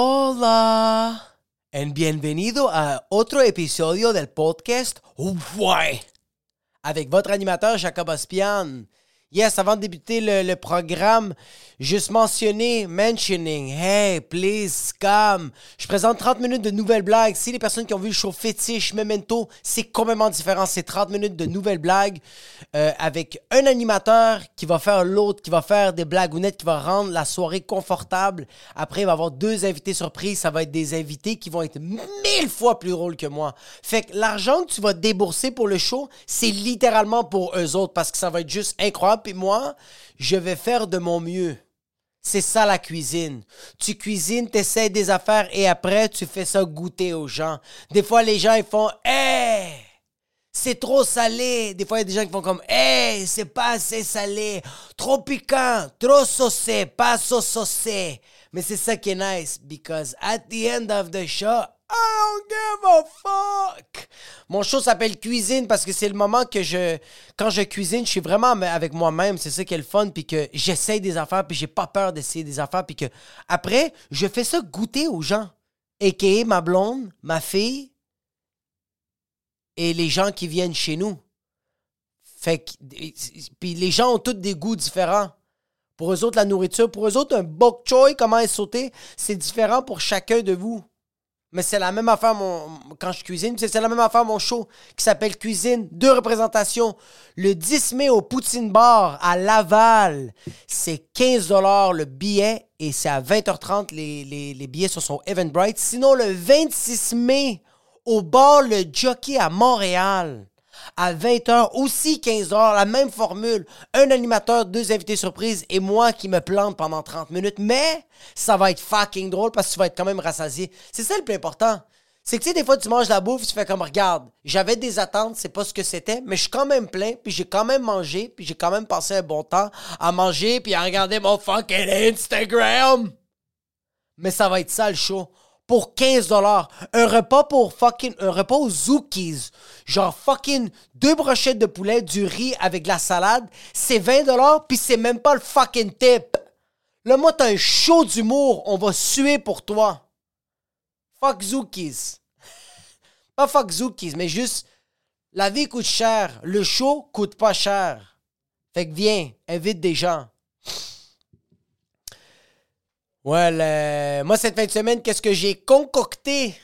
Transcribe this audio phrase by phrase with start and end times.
[0.00, 1.34] Hola.
[1.72, 5.00] And bienvenido a otro episodio del podcast
[5.56, 6.00] Ouais.
[6.84, 8.86] Avec votre animateur Jacob Ospian.
[9.30, 11.34] Yes, avant de débuter le, le programme,
[11.78, 15.50] juste mentionner, mentioning, hey, please, come.
[15.76, 17.36] Je présente 30 minutes de nouvelles blagues.
[17.36, 20.64] Si les personnes qui ont vu le show Fétiche, Memento, c'est complètement différent.
[20.64, 22.20] C'est 30 minutes de nouvelles blagues
[22.74, 26.64] euh, avec un animateur qui va faire l'autre, qui va faire des blagues honnêtes, qui
[26.64, 28.46] va rendre la soirée confortable.
[28.76, 30.38] Après, il va y avoir deux invités surprises.
[30.38, 33.54] Ça va être des invités qui vont être mille fois plus drôles que moi.
[33.82, 37.92] Fait que l'argent que tu vas débourser pour le show, c'est littéralement pour eux autres
[37.92, 39.17] parce que ça va être juste incroyable.
[39.18, 39.76] Puis moi,
[40.18, 41.56] je vais faire de mon mieux.
[42.20, 43.42] C'est ça la cuisine.
[43.78, 47.58] Tu cuisines, tu essaies des affaires et après, tu fais ça goûter aux gens.
[47.90, 49.72] Des fois, les gens, ils font Hey!
[50.52, 51.74] C'est trop salé.
[51.74, 54.60] Des fois, il y a des gens qui font comme Hey, c'est pas assez salé.
[54.96, 55.86] Trop piquant.
[55.98, 56.86] Trop saucé.
[56.86, 58.20] Pas saucé.
[58.52, 59.58] Mais c'est ça qui est nice.
[59.62, 61.62] Because at the end of the show,
[62.48, 64.08] Give fuck.
[64.48, 66.98] Mon show s'appelle Cuisine parce que c'est le moment que je.
[67.36, 69.38] Quand je cuisine, je suis vraiment avec moi-même.
[69.38, 70.08] C'est ça qui est le fun.
[70.10, 71.46] Puis que j'essaye des affaires.
[71.46, 72.84] Puis j'ai pas peur d'essayer des affaires.
[72.84, 73.06] Puis que
[73.48, 75.48] après, je fais ça goûter aux gens.
[76.00, 76.44] A.K.A.
[76.44, 77.90] ma blonde, ma fille
[79.76, 81.18] et les gens qui viennent chez nous.
[82.22, 82.72] Fait que.
[83.60, 85.30] Puis les gens ont tous des goûts différents.
[85.96, 89.34] Pour eux autres, la nourriture, pour eux autres, un bok choy, comment est sauté, c'est
[89.34, 90.84] différent pour chacun de vous.
[91.50, 92.68] Mais c'est la même affaire mon,
[92.98, 93.56] quand je cuisine.
[93.56, 95.88] C'est la même affaire mon show qui s'appelle Cuisine.
[95.90, 96.94] Deux représentations.
[97.36, 100.34] Le 10 mai au Poutine Bar à Laval.
[100.66, 101.50] C'est 15
[101.94, 105.78] le billet et c'est à 20h30 les, les, les billets sur son Eventbrite.
[105.78, 107.62] Sinon, le 26 mai
[108.04, 110.47] au bar Le Jockey à Montréal
[110.96, 113.66] à 20h, aussi 15 heures, la même formule.
[113.94, 117.58] Un animateur, deux invités surprises et moi qui me plante pendant 30 minutes.
[117.58, 118.04] Mais
[118.34, 120.70] ça va être fucking drôle parce que tu vas être quand même rassasié.
[120.92, 121.80] C'est ça le plus important.
[122.22, 124.76] C'est que tu sais, des fois, tu manges la bouffe, tu fais comme, regarde, j'avais
[124.76, 127.46] des attentes, c'est pas ce que c'était, mais je suis quand même plein, puis j'ai
[127.46, 130.82] quand même mangé, puis j'ai quand même passé un bon temps à manger, puis à
[130.82, 133.10] regarder mon fucking Instagram.
[134.18, 135.30] Mais ça va être ça le show
[135.68, 136.68] pour 15 dollars.
[136.92, 139.50] Un repas pour fucking un repas aux Zookies.
[139.84, 144.76] Genre fucking deux brochettes de poulet, du riz avec la salade, c'est 20 dollars puis
[144.76, 146.36] c'est même pas le fucking tip.
[147.04, 150.08] Là moi t'as un show d'humour, on va suer pour toi.
[151.20, 152.16] Fuck Zookies.
[153.36, 154.66] pas fuck Zookies, mais juste
[155.32, 158.18] la vie coûte cher, le show coûte pas cher.
[158.72, 160.28] Fait que viens, invite des gens.
[163.28, 166.58] Ouais, moi, cette fin de semaine, qu'est-ce que j'ai concocté?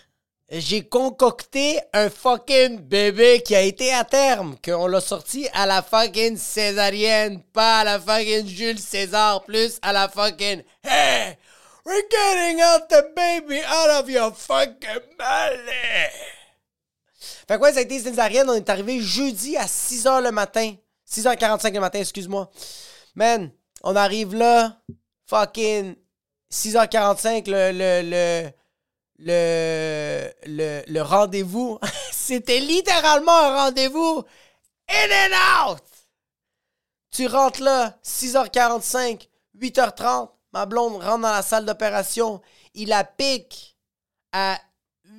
[0.49, 5.83] J'ai concocté un fucking bébé qui a été à terme, qu'on l'a sorti à la
[5.83, 11.37] fucking césarienne, pas à la fucking Jules César, plus à la fucking Hey!
[11.85, 16.09] We're getting out the baby out of your fucking belly!
[17.47, 20.75] Fait quoi, ça a été césarienne, on est arrivé jeudi à 6h le matin.
[21.07, 22.51] 6h45 le matin, excuse-moi.
[23.15, 23.51] Man,
[23.83, 24.79] on arrive là,
[25.27, 25.97] fucking
[26.55, 28.03] 6h45, le, le,
[29.19, 31.81] le, le, le, rendez-vous.
[32.13, 34.23] C'était littéralement un rendez-vous
[34.89, 35.33] in and
[35.73, 35.83] out.
[37.11, 39.29] Tu rentres là, 6h45,
[39.59, 42.41] 8h30, ma blonde rentre dans la salle d'opération.
[42.75, 43.77] Il la pique
[44.31, 44.61] à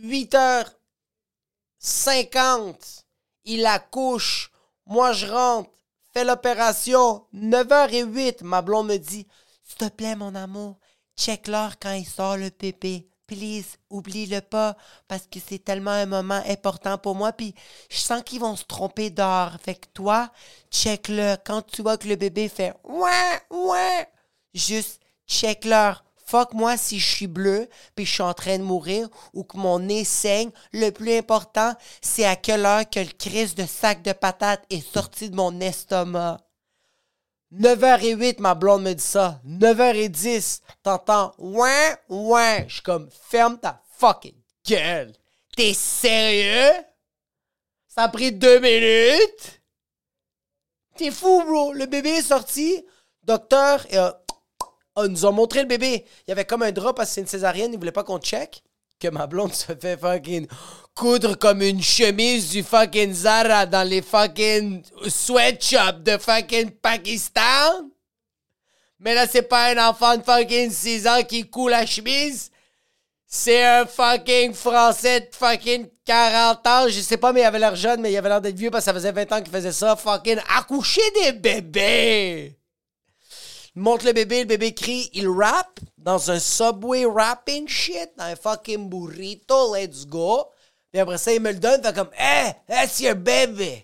[0.03, 3.03] 8h50.
[3.43, 4.51] Il la couche.
[4.85, 5.69] Moi, je rentre,
[6.13, 7.27] fais l'opération.
[7.33, 9.27] 9h08, ma blonde me dit
[9.63, 10.77] S'il te plaît, mon amour,
[11.17, 13.07] check l'heure quand il sort le pépé.
[13.27, 14.77] Please, oublie-le pas,
[15.07, 17.55] parce que c'est tellement un moment important pour moi, puis
[17.89, 19.11] je sens qu'ils vont se tromper.
[19.63, 20.29] Fait que toi,
[20.69, 21.35] check-le.
[21.43, 24.07] Quand tu vois que le bébé fait «ouais, ouais»,
[24.53, 26.03] juste check l'heure.
[26.27, 29.57] Fuck moi si je suis bleu, puis je suis en train de mourir, ou que
[29.57, 30.51] mon nez saigne.
[30.71, 34.87] Le plus important, c'est à quelle heure que le crise de sac de patates est
[34.93, 36.37] sorti de mon estomac.
[37.57, 39.39] 9h08, ma blonde me dit ça.
[39.47, 41.33] 9h10, t'entends?
[41.37, 42.65] Ouais, ouais.
[42.67, 44.35] Je suis comme, ferme ta fucking
[44.67, 45.13] gueule.
[45.55, 46.73] T'es sérieux?
[47.87, 49.61] Ça a pris deux minutes?
[50.97, 51.71] T'es fou, bro.
[51.71, 52.85] Le bébé est sorti.
[53.23, 54.11] Docteur, euh,
[55.07, 56.05] nous a montré le bébé.
[56.27, 57.71] Il y avait comme un drap parce que c'est une césarienne.
[57.71, 58.64] Il voulait pas qu'on check
[58.99, 60.47] que ma blonde se fait fucking
[60.93, 67.89] coudre comme une chemise du fucking Zara dans les fucking sweatshops de fucking Pakistan.
[68.99, 72.49] Mais là, c'est pas un enfant de fucking 6 ans qui coule la chemise.
[73.27, 76.87] C'est un fucking Français de fucking 40 ans.
[76.87, 78.85] Je sais pas, mais il avait l'air jeune, mais il avait l'air d'être vieux parce
[78.85, 79.97] que ça faisait 20 ans qu'il faisait ça.
[79.97, 82.57] Fucking accoucher des bébés.
[83.75, 88.25] Il monte le bébé, le bébé crie, il rappe dans un Subway wrapping shit, dans
[88.25, 90.51] un fucking burrito, let's go.
[90.91, 93.83] Puis après ça, il me le donne, fait comme, hey, that's your baby.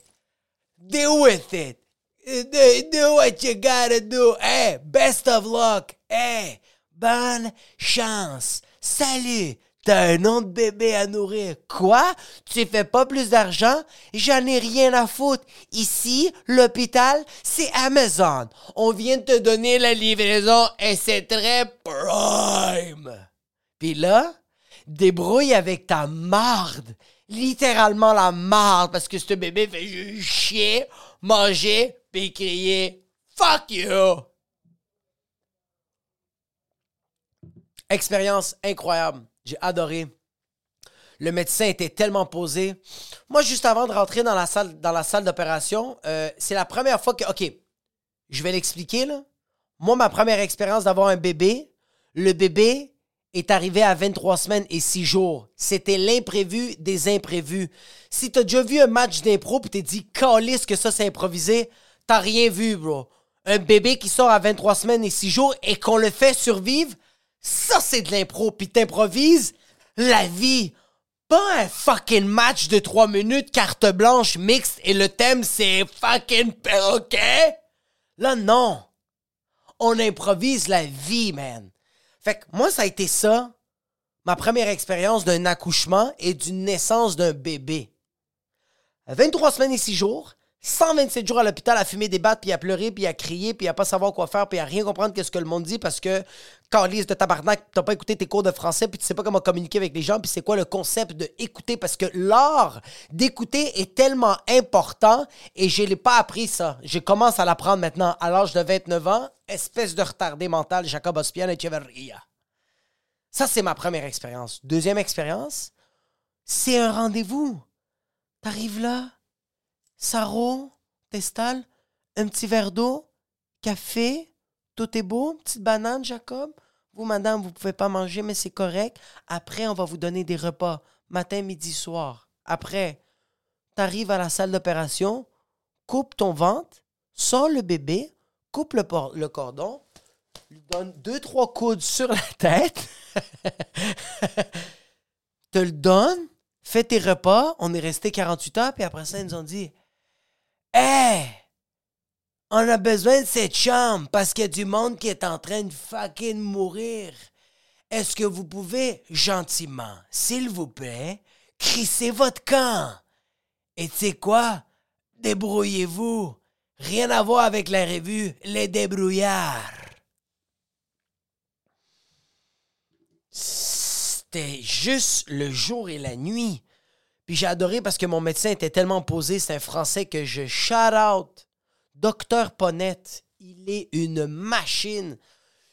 [0.77, 1.79] Deal with it.
[2.23, 4.35] Do, do what you gotta do.
[4.39, 5.95] Hey, best of luck.
[6.07, 6.61] Hey,
[6.95, 8.61] bonne chance.
[8.79, 9.55] Salut.
[9.83, 11.55] T'as un autre bébé à nourrir.
[11.67, 12.13] Quoi?
[12.45, 13.81] Tu fais pas plus d'argent?
[14.13, 15.43] J'en ai rien à foutre.
[15.71, 18.47] Ici, l'hôpital, c'est Amazon.
[18.75, 23.27] On vient de te donner la livraison et c'est très prime.
[23.79, 24.31] Puis là,
[24.85, 26.95] débrouille avec ta marde.
[27.27, 30.85] Littéralement la marde parce que ce bébé fait juste chier,
[31.21, 33.03] manger, puis crier
[33.35, 34.21] Fuck you!
[37.89, 39.25] Expérience incroyable.
[39.45, 40.07] J'ai adoré.
[41.19, 42.73] Le médecin était tellement posé.
[43.29, 46.65] Moi, juste avant de rentrer dans la salle, dans la salle d'opération, euh, c'est la
[46.65, 47.29] première fois que.
[47.29, 47.43] OK,
[48.29, 49.23] je vais l'expliquer, là.
[49.79, 51.71] Moi, ma première expérience d'avoir un bébé,
[52.13, 52.93] le bébé
[53.33, 55.47] est arrivé à 23 semaines et 6 jours.
[55.55, 57.69] C'était l'imprévu des imprévus.
[58.09, 61.69] Si t'as déjà vu un match d'impro et t'es dit, calisse que ça c'est improvisé,
[62.07, 63.07] t'as rien vu, bro.
[63.45, 66.93] Un bébé qui sort à 23 semaines et 6 jours et qu'on le fait survivre,
[67.41, 68.51] ça, c'est de l'impro.
[68.51, 69.53] Puis t'improvises
[69.97, 70.73] la vie.
[71.27, 76.51] Pas un fucking match de 3 minutes, carte blanche, mixte, et le thème, c'est fucking
[76.51, 77.57] perroquet?
[78.17, 78.83] Là, non.
[79.79, 81.71] On improvise la vie, man.
[82.19, 83.53] Fait que moi, ça a été ça,
[84.25, 87.93] ma première expérience d'un accouchement et d'une naissance d'un bébé.
[89.07, 92.57] 23 semaines et 6 jours, 127 jours à l'hôpital à fumer des battes, puis à
[92.59, 95.31] pleurer, puis à crier, puis à pas savoir quoi faire, puis à rien comprendre qu'est-ce
[95.31, 96.23] que le monde dit parce que,
[96.69, 99.39] calice de tabarnak, t'as pas écouté tes cours de français, puis tu sais pas comment
[99.39, 101.77] communiquer avec les gens, puis c'est quoi le concept de écouter?
[101.77, 105.25] Parce que l'art d'écouter est tellement important
[105.55, 106.77] et je l'ai pas appris ça.
[106.83, 111.17] Je commence à l'apprendre maintenant à l'âge de 29 ans, espèce de retardé mental, Jacob
[111.17, 112.21] Ospian et Cheverria.
[113.31, 114.59] Ça, c'est ma première expérience.
[114.63, 115.71] Deuxième expérience,
[116.45, 117.59] c'est un rendez-vous.
[118.41, 119.09] T'arrives là,
[120.03, 120.71] Saro,
[121.11, 121.63] t'installes,
[122.17, 123.07] un petit verre d'eau,
[123.61, 124.33] café,
[124.75, 126.51] tout est beau, petite banane, Jacob.
[126.93, 128.97] Vous, madame, vous pouvez pas manger, mais c'est correct.
[129.27, 132.29] Après, on va vous donner des repas, matin, midi, soir.
[132.45, 133.05] Après,
[133.75, 135.27] t'arrives à la salle d'opération,
[135.85, 136.79] coupe ton ventre,
[137.13, 138.17] sors le bébé,
[138.51, 138.83] coupe le,
[139.13, 139.83] le cordon,
[140.49, 142.89] lui donne deux, trois coudes sur la tête,
[145.51, 146.27] te le donne,
[146.63, 147.55] fais tes repas.
[147.59, 149.71] On est resté 48 heures, puis après ça, ils nous ont dit
[150.73, 151.27] Hey!
[152.49, 155.39] On a besoin de cette chambre parce qu'il y a du monde qui est en
[155.39, 157.13] train de fucking mourir.
[157.89, 161.21] Est-ce que vous pouvez, gentiment, s'il vous plaît,
[161.57, 162.93] crisser votre camp?
[163.77, 164.63] Et tu sais quoi?
[165.19, 166.35] Débrouillez-vous.
[166.77, 169.71] Rien à voir avec la revue Les Débrouillards.
[173.29, 176.63] C'était juste le jour et la nuit.
[177.33, 180.93] J'ai adoré parce que mon médecin était tellement posé, c'est un Français que je shout
[180.93, 181.47] out.
[181.95, 185.17] Docteur Ponette, il est une machine.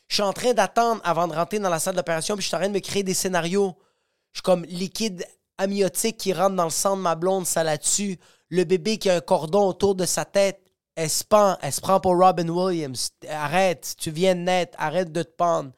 [0.06, 2.56] Je suis en train d'attendre avant de rentrer dans la salle d'opération, puis je suis
[2.56, 3.76] en train de me créer des scénarios.
[4.32, 5.26] Je suis comme liquide
[5.58, 8.18] amniotique qui rentre dans le sang de ma blonde, ça là-dessus.
[8.50, 10.62] Le bébé qui a un cordon autour de sa tête,
[10.94, 13.10] elle se pend, elle se prend pour Robin Williams.
[13.28, 15.72] Arrête, tu viens de naître, arrête de te pendre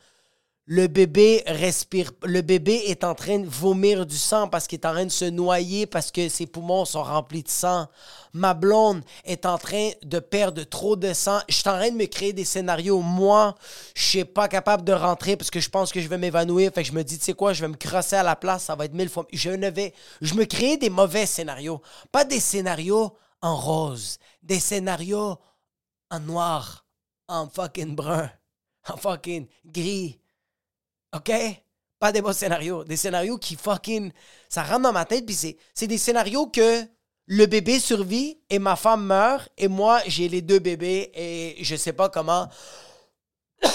[0.73, 4.87] le bébé respire, le bébé est en train de vomir du sang parce qu'il est
[4.87, 7.89] en train de se noyer parce que ses poumons sont remplis de sang.
[8.35, 11.41] Ma blonde est en train de perdre trop de sang.
[11.49, 13.01] Je suis en train de me créer des scénarios.
[13.01, 13.57] Moi,
[13.97, 16.71] je suis pas capable de rentrer parce que je pense que je vais m'évanouir.
[16.73, 18.63] Fait que je me dis, tu sais quoi, je vais me crosser à la place,
[18.63, 19.27] ça va être mille fois.
[19.33, 21.83] Je ne vais, je me crée des mauvais scénarios.
[22.13, 25.37] Pas des scénarios en rose, des scénarios
[26.13, 26.87] en noir,
[27.27, 28.31] en fucking brun,
[28.89, 30.21] en fucking gris
[31.15, 31.33] OK?
[31.99, 32.85] Pas des bons scénarios.
[32.85, 34.13] Des scénarios qui fucking.
[34.49, 36.83] Ça rentre dans ma tête, puis c'est, des scénarios que
[37.27, 41.77] le bébé survit et ma femme meurt, et moi, j'ai les deux bébés et je
[41.77, 42.49] sais pas comment.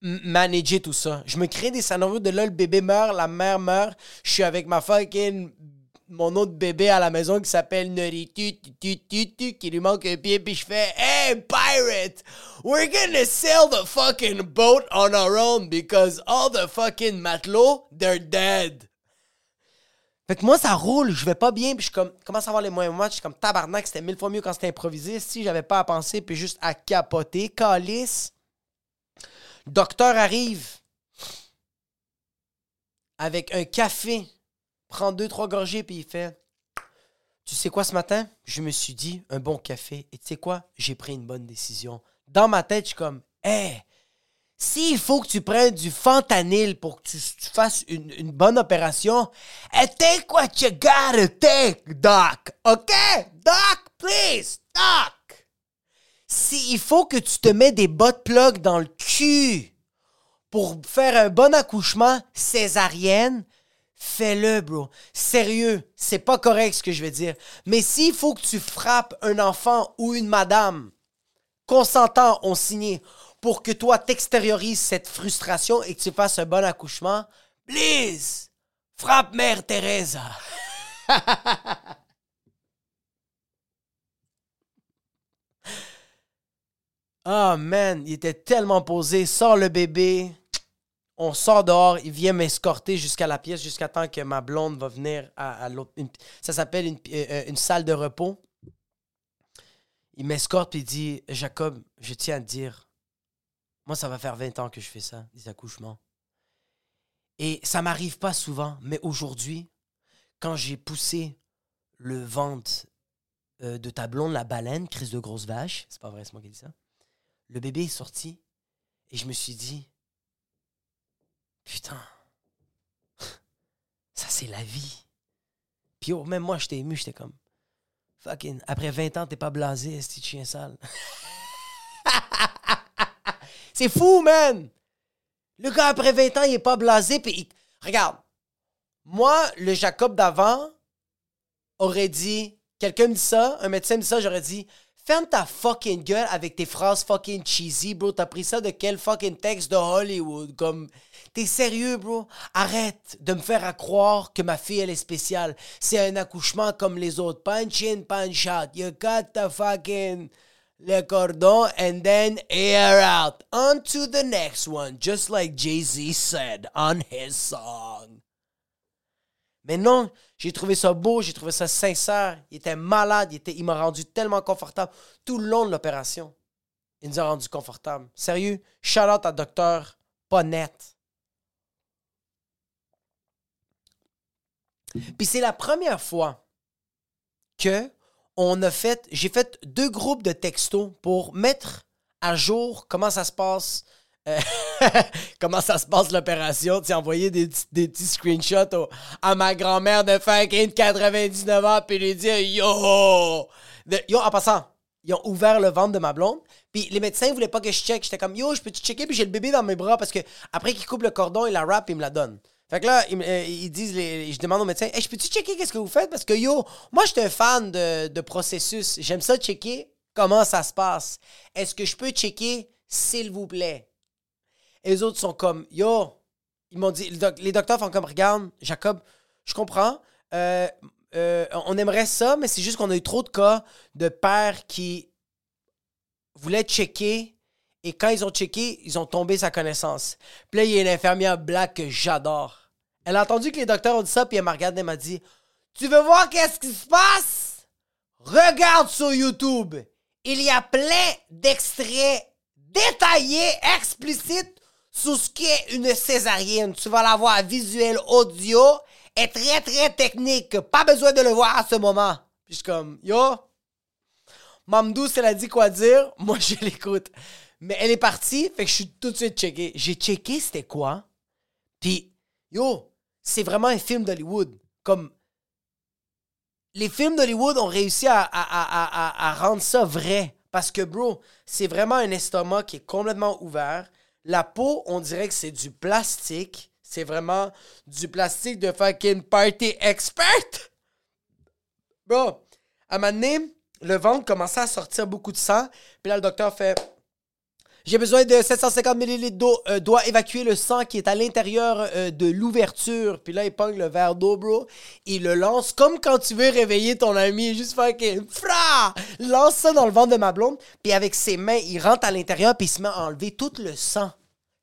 [0.00, 1.22] manager tout ça.
[1.26, 4.42] Je me crée des scénarios de là, le bébé meurt, la mère meurt, je suis
[4.42, 5.52] avec ma fucking
[6.10, 10.54] mon autre bébé à la maison qui s'appelle Noritu, qui lui manque un pied, puis
[10.54, 12.24] je fais Hey, pirate!
[12.64, 18.18] We're gonna sail the fucking boat on our own because all the fucking matelots, they're
[18.18, 18.88] dead.
[20.26, 22.62] Fait que moi, ça roule, je vais pas bien, puis je comme, commence à avoir
[22.62, 25.18] les moyens je suis comme tabarnak, c'était mille fois mieux quand c'était improvisé.
[25.20, 28.32] Si j'avais pas à penser, puis juste à capoter, calice.
[29.66, 30.66] Docteur arrive
[33.18, 34.26] avec un café
[34.90, 36.38] prend deux, trois gorgées, puis il fait
[37.46, 40.06] Tu sais quoi ce matin Je me suis dit un bon café.
[40.12, 40.64] Et tu sais quoi?
[40.76, 42.02] J'ai pris une bonne décision.
[42.28, 43.78] Dans ma tête, je suis comme Hé,
[44.58, 47.18] S'il faut que tu prennes du fentanyl pour que tu,
[47.52, 49.30] fasses une, bonne opération,
[49.72, 52.52] and take what you gotta take, doc.
[52.64, 52.92] OK?
[53.42, 55.46] Doc, please, doc.
[56.26, 59.74] S'il faut que tu te mets des bottes plug dans le cul
[60.50, 63.44] pour faire un bon accouchement césarienne,
[64.00, 64.88] fais-le, bro.
[65.12, 67.34] Sérieux, c'est pas correct ce que je vais dire.
[67.66, 70.90] Mais s'il faut que tu frappes un enfant ou une madame,
[71.66, 73.02] consentant, on signé,
[73.40, 77.24] pour que toi t'extériorises cette frustration et que tu fasses un bon accouchement,
[77.66, 78.48] please,
[78.96, 80.22] frappe Mère Teresa.
[87.26, 89.26] oh man, il était tellement posé.
[89.26, 90.32] Sors le bébé.
[91.22, 94.88] On sort dehors, il vient m'escorter jusqu'à la pièce, jusqu'à temps que ma blonde va
[94.88, 95.92] venir à, l'autre.
[96.40, 98.42] Ça s'appelle une, euh, euh, une, salle de repos.
[100.14, 102.88] Il m'escorte et il dit Jacob, je tiens à te dire,
[103.84, 105.98] moi, ça va faire 20 ans que je fais ça, des accouchements.
[107.38, 109.68] Et ça m'arrive pas souvent, mais aujourd'hui,
[110.38, 111.38] quand j'ai poussé
[111.98, 112.86] le ventre
[113.62, 116.40] euh, de ta blonde, la baleine, crise de grosse vache, c'est pas vrai, c'est moi
[116.40, 116.72] qui dis ça,
[117.48, 118.40] le bébé est sorti
[119.10, 119.89] et je me suis dit,
[121.64, 122.00] putain,
[124.14, 125.06] ça c'est la vie.
[126.00, 127.32] Puis oh, même moi, j'étais ému, j'étais comme,
[128.18, 130.76] fucking, après 20 ans, t'es pas blasé, ce chien sale.
[133.72, 134.68] C'est fou, man!
[135.58, 137.18] Le gars, après 20 ans, il est pas blasé.
[137.18, 137.48] Puis
[137.82, 138.16] Regarde,
[139.04, 140.70] moi, le Jacob d'avant
[141.78, 142.58] aurait dit...
[142.78, 144.66] Quelqu'un me dit ça, un médecin me dit ça, j'aurais dit...
[145.10, 148.12] Ferme ta fucking gueule avec tes phrases fucking cheesy, bro.
[148.12, 150.54] T'as pris ça de quel fucking texte de Hollywood?
[150.54, 150.86] Comme...
[151.34, 152.28] T'es sérieux, bro?
[152.54, 155.56] Arrête de me faire croire que ma fille, elle est spéciale.
[155.80, 157.42] C'est un accouchement comme les autres.
[157.42, 158.70] Punch in, punch out.
[158.76, 160.30] You got the fucking
[160.78, 163.42] le cordon and then air out.
[163.50, 168.19] On to the next one, just like Jay-Z said on his song.
[169.64, 172.42] Mais non, j'ai trouvé ça beau, j'ai trouvé ça sincère.
[172.50, 174.92] Il était malade, il, m'a rendu tellement confortable
[175.24, 176.34] tout le long de l'opération.
[177.02, 178.08] Il nous a rendu confortable.
[178.14, 179.98] Sérieux, shout out à docteur
[180.44, 180.96] net.
[185.18, 186.46] Puis c'est la première fois
[187.58, 187.90] que
[188.36, 191.82] on a fait, j'ai fait deux groupes de textos pour mettre
[192.20, 193.84] à jour comment ça se passe.
[194.28, 194.40] Euh,
[195.40, 196.80] comment ça se passe l'opération?
[196.80, 198.88] Tu envoyé des, des, petits screenshots
[199.22, 203.48] à ma grand-mère de fucking 99 ans, puis lui dire Yo!
[204.08, 204.64] yo, en passant,
[205.04, 206.38] ils ont ouvert le ventre de ma blonde.
[206.72, 208.04] Puis les médecins voulaient pas que je check.
[208.04, 209.06] J'étais comme Yo, je peux-tu checker?
[209.06, 210.20] Puis j'ai le bébé dans mes bras parce que
[210.52, 212.38] après qu'il coupe le cordon, il la wrap, il me la donne.
[212.68, 215.72] Fait que là, ils, euh, disent, je demande au médecin, hey, je peux-tu checker qu'est-ce
[215.72, 216.08] que vous faites?
[216.08, 218.98] Parce que yo, moi, je suis un fan de, processus.
[219.00, 221.18] J'aime ça checker comment ça se passe.
[221.54, 223.89] Est-ce que je peux checker, s'il vous plaît?
[224.84, 226.16] Et les autres sont comme, yo,
[226.70, 229.00] ils m'ont dit, les docteurs font comme, regarde, Jacob,
[229.44, 230.00] je comprends.
[230.34, 230.68] Euh,
[231.14, 234.66] euh, on aimerait ça, mais c'est juste qu'on a eu trop de cas de pères
[234.66, 235.10] qui
[236.36, 237.36] voulaient checker
[237.82, 240.18] et quand ils ont checké, ils ont tombé sa connaissance.
[240.50, 242.58] Puis là, il y a une infirmière black que j'adore.
[243.04, 244.96] Elle a entendu que les docteurs ont dit ça, puis elle m'a regardé et m'a
[244.96, 245.22] dit
[245.74, 247.66] Tu veux voir qu'est-ce qui se passe?
[248.18, 249.76] Regarde sur YouTube.
[250.24, 252.22] Il y a plein d'extraits
[252.56, 254.59] détaillés, explicites
[255.02, 256.74] sur ce qu'est une césarienne.
[256.74, 258.60] Tu vas la voir visuel, audio,
[259.16, 260.60] et très très technique.
[260.60, 262.16] Pas besoin de le voir à ce moment.
[262.44, 263.36] Puis je suis comme Yo,
[264.66, 266.12] Mamdou, elle a dit quoi dire.
[266.18, 267.10] Moi, je l'écoute.
[267.60, 269.72] Mais elle est partie, fait que je suis tout de suite checké.
[269.74, 271.04] J'ai checké c'était quoi.
[271.80, 272.12] Puis,
[272.50, 272.90] yo,
[273.22, 274.58] c'est vraiment un film d'Hollywood.
[274.82, 275.10] Comme.
[276.74, 280.36] Les films d'Hollywood ont réussi à, rendre ça vrai.
[280.52, 283.90] Parce que, bro, c'est vraiment un estomac qui est complètement ouvert.
[284.24, 286.72] La peau, on dirait que c'est du plastique.
[286.82, 287.52] C'est vraiment
[287.86, 290.70] du plastique de fucking party expert.
[292.06, 292.46] Bro,
[292.88, 293.46] à un moment
[293.82, 295.68] le ventre commençait à sortir beaucoup de sang.
[296.02, 296.76] Puis là, le docteur fait
[297.84, 299.58] j'ai besoin de 750 ml d'eau.
[299.68, 303.20] Euh, doit évacuer le sang qui est à l'intérieur euh, de l'ouverture.
[303.22, 304.66] Puis là, il pogne le verre d'eau, bro.
[305.06, 307.54] Il le lance comme quand tu veux réveiller ton ami.
[307.54, 308.94] Juste fucking fra!
[309.18, 310.58] Lance ça dans le ventre de ma blonde.
[310.82, 312.56] Puis avec ses mains, il rentre à l'intérieur.
[312.56, 314.10] Puis il se met à enlever tout le sang.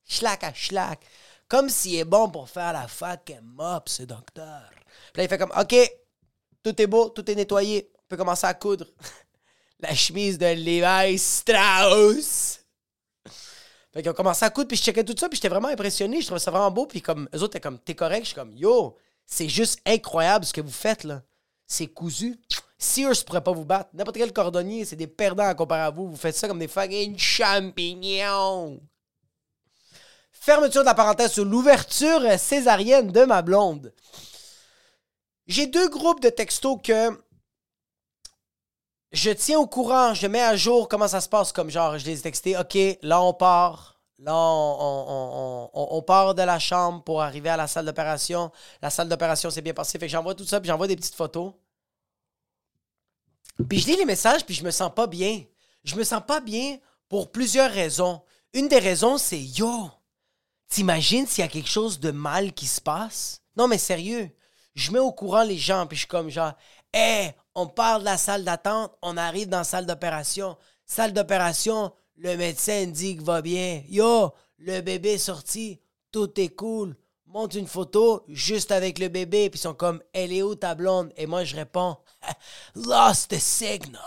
[0.06, 1.00] Schlack à schlack.
[1.48, 4.70] Comme s'il est bon pour faire la fucking mop, ce docteur.
[5.14, 5.76] Puis là, il fait comme OK,
[6.64, 7.90] tout est beau, tout est nettoyé.
[7.96, 8.86] On peut commencer à coudre.
[9.80, 12.60] la chemise de Levi Strauss.
[13.98, 16.22] Fait qu'ils ont commencé à coudre, puis je checkais tout ça, puis j'étais vraiment impressionné.
[16.22, 18.26] Je trouvais ça vraiment beau, puis comme, eux autres étaient comme, t'es correct?
[18.26, 21.24] Je suis comme, yo, c'est juste incroyable ce que vous faites, là.
[21.66, 22.40] C'est cousu.
[22.78, 23.90] Sears pourrait pas vous battre.
[23.94, 26.08] N'importe quel cordonnier, c'est des perdants à comparer à vous.
[26.10, 28.80] Vous faites ça comme des fucking champignons.
[30.32, 33.92] Fermeture de la parenthèse sur l'ouverture césarienne de ma blonde.
[35.48, 37.20] J'ai deux groupes de textos que
[39.12, 42.06] je tiens au courant, je mets à jour comment ça se passe, comme genre, je
[42.06, 47.50] les ai textés, OK, là on part, là on, part de la chambre pour arriver
[47.50, 48.52] à la salle d'opération.
[48.82, 51.16] La salle d'opération s'est bien passée, fait que j'envoie tout ça, puis j'envoie des petites
[51.16, 51.54] photos.
[53.70, 55.44] Puis je lis les messages, puis je me sens pas bien.
[55.84, 56.78] Je me sens pas bien
[57.10, 58.22] pour plusieurs raisons.
[58.54, 59.90] Une des raisons, c'est Yo,
[60.70, 63.42] t'imagines s'il y a quelque chose de mal qui se passe?
[63.56, 64.30] Non, mais sérieux,
[64.76, 66.54] je mets au courant les gens, puis je suis comme genre,
[66.94, 70.58] hé, on part de la salle d'attente, on arrive dans la salle d'opération.
[70.86, 73.84] Salle d'opération, le médecin dit que va bien.
[73.90, 75.80] Yo, le bébé est sorti,
[76.12, 76.96] tout est cool.
[77.26, 80.76] Monte une photo juste avec le bébé, puis ils sont comme, elle est où ta
[80.76, 81.12] blonde?
[81.18, 81.98] Et moi, je réponds,
[82.76, 84.02] lost the signal.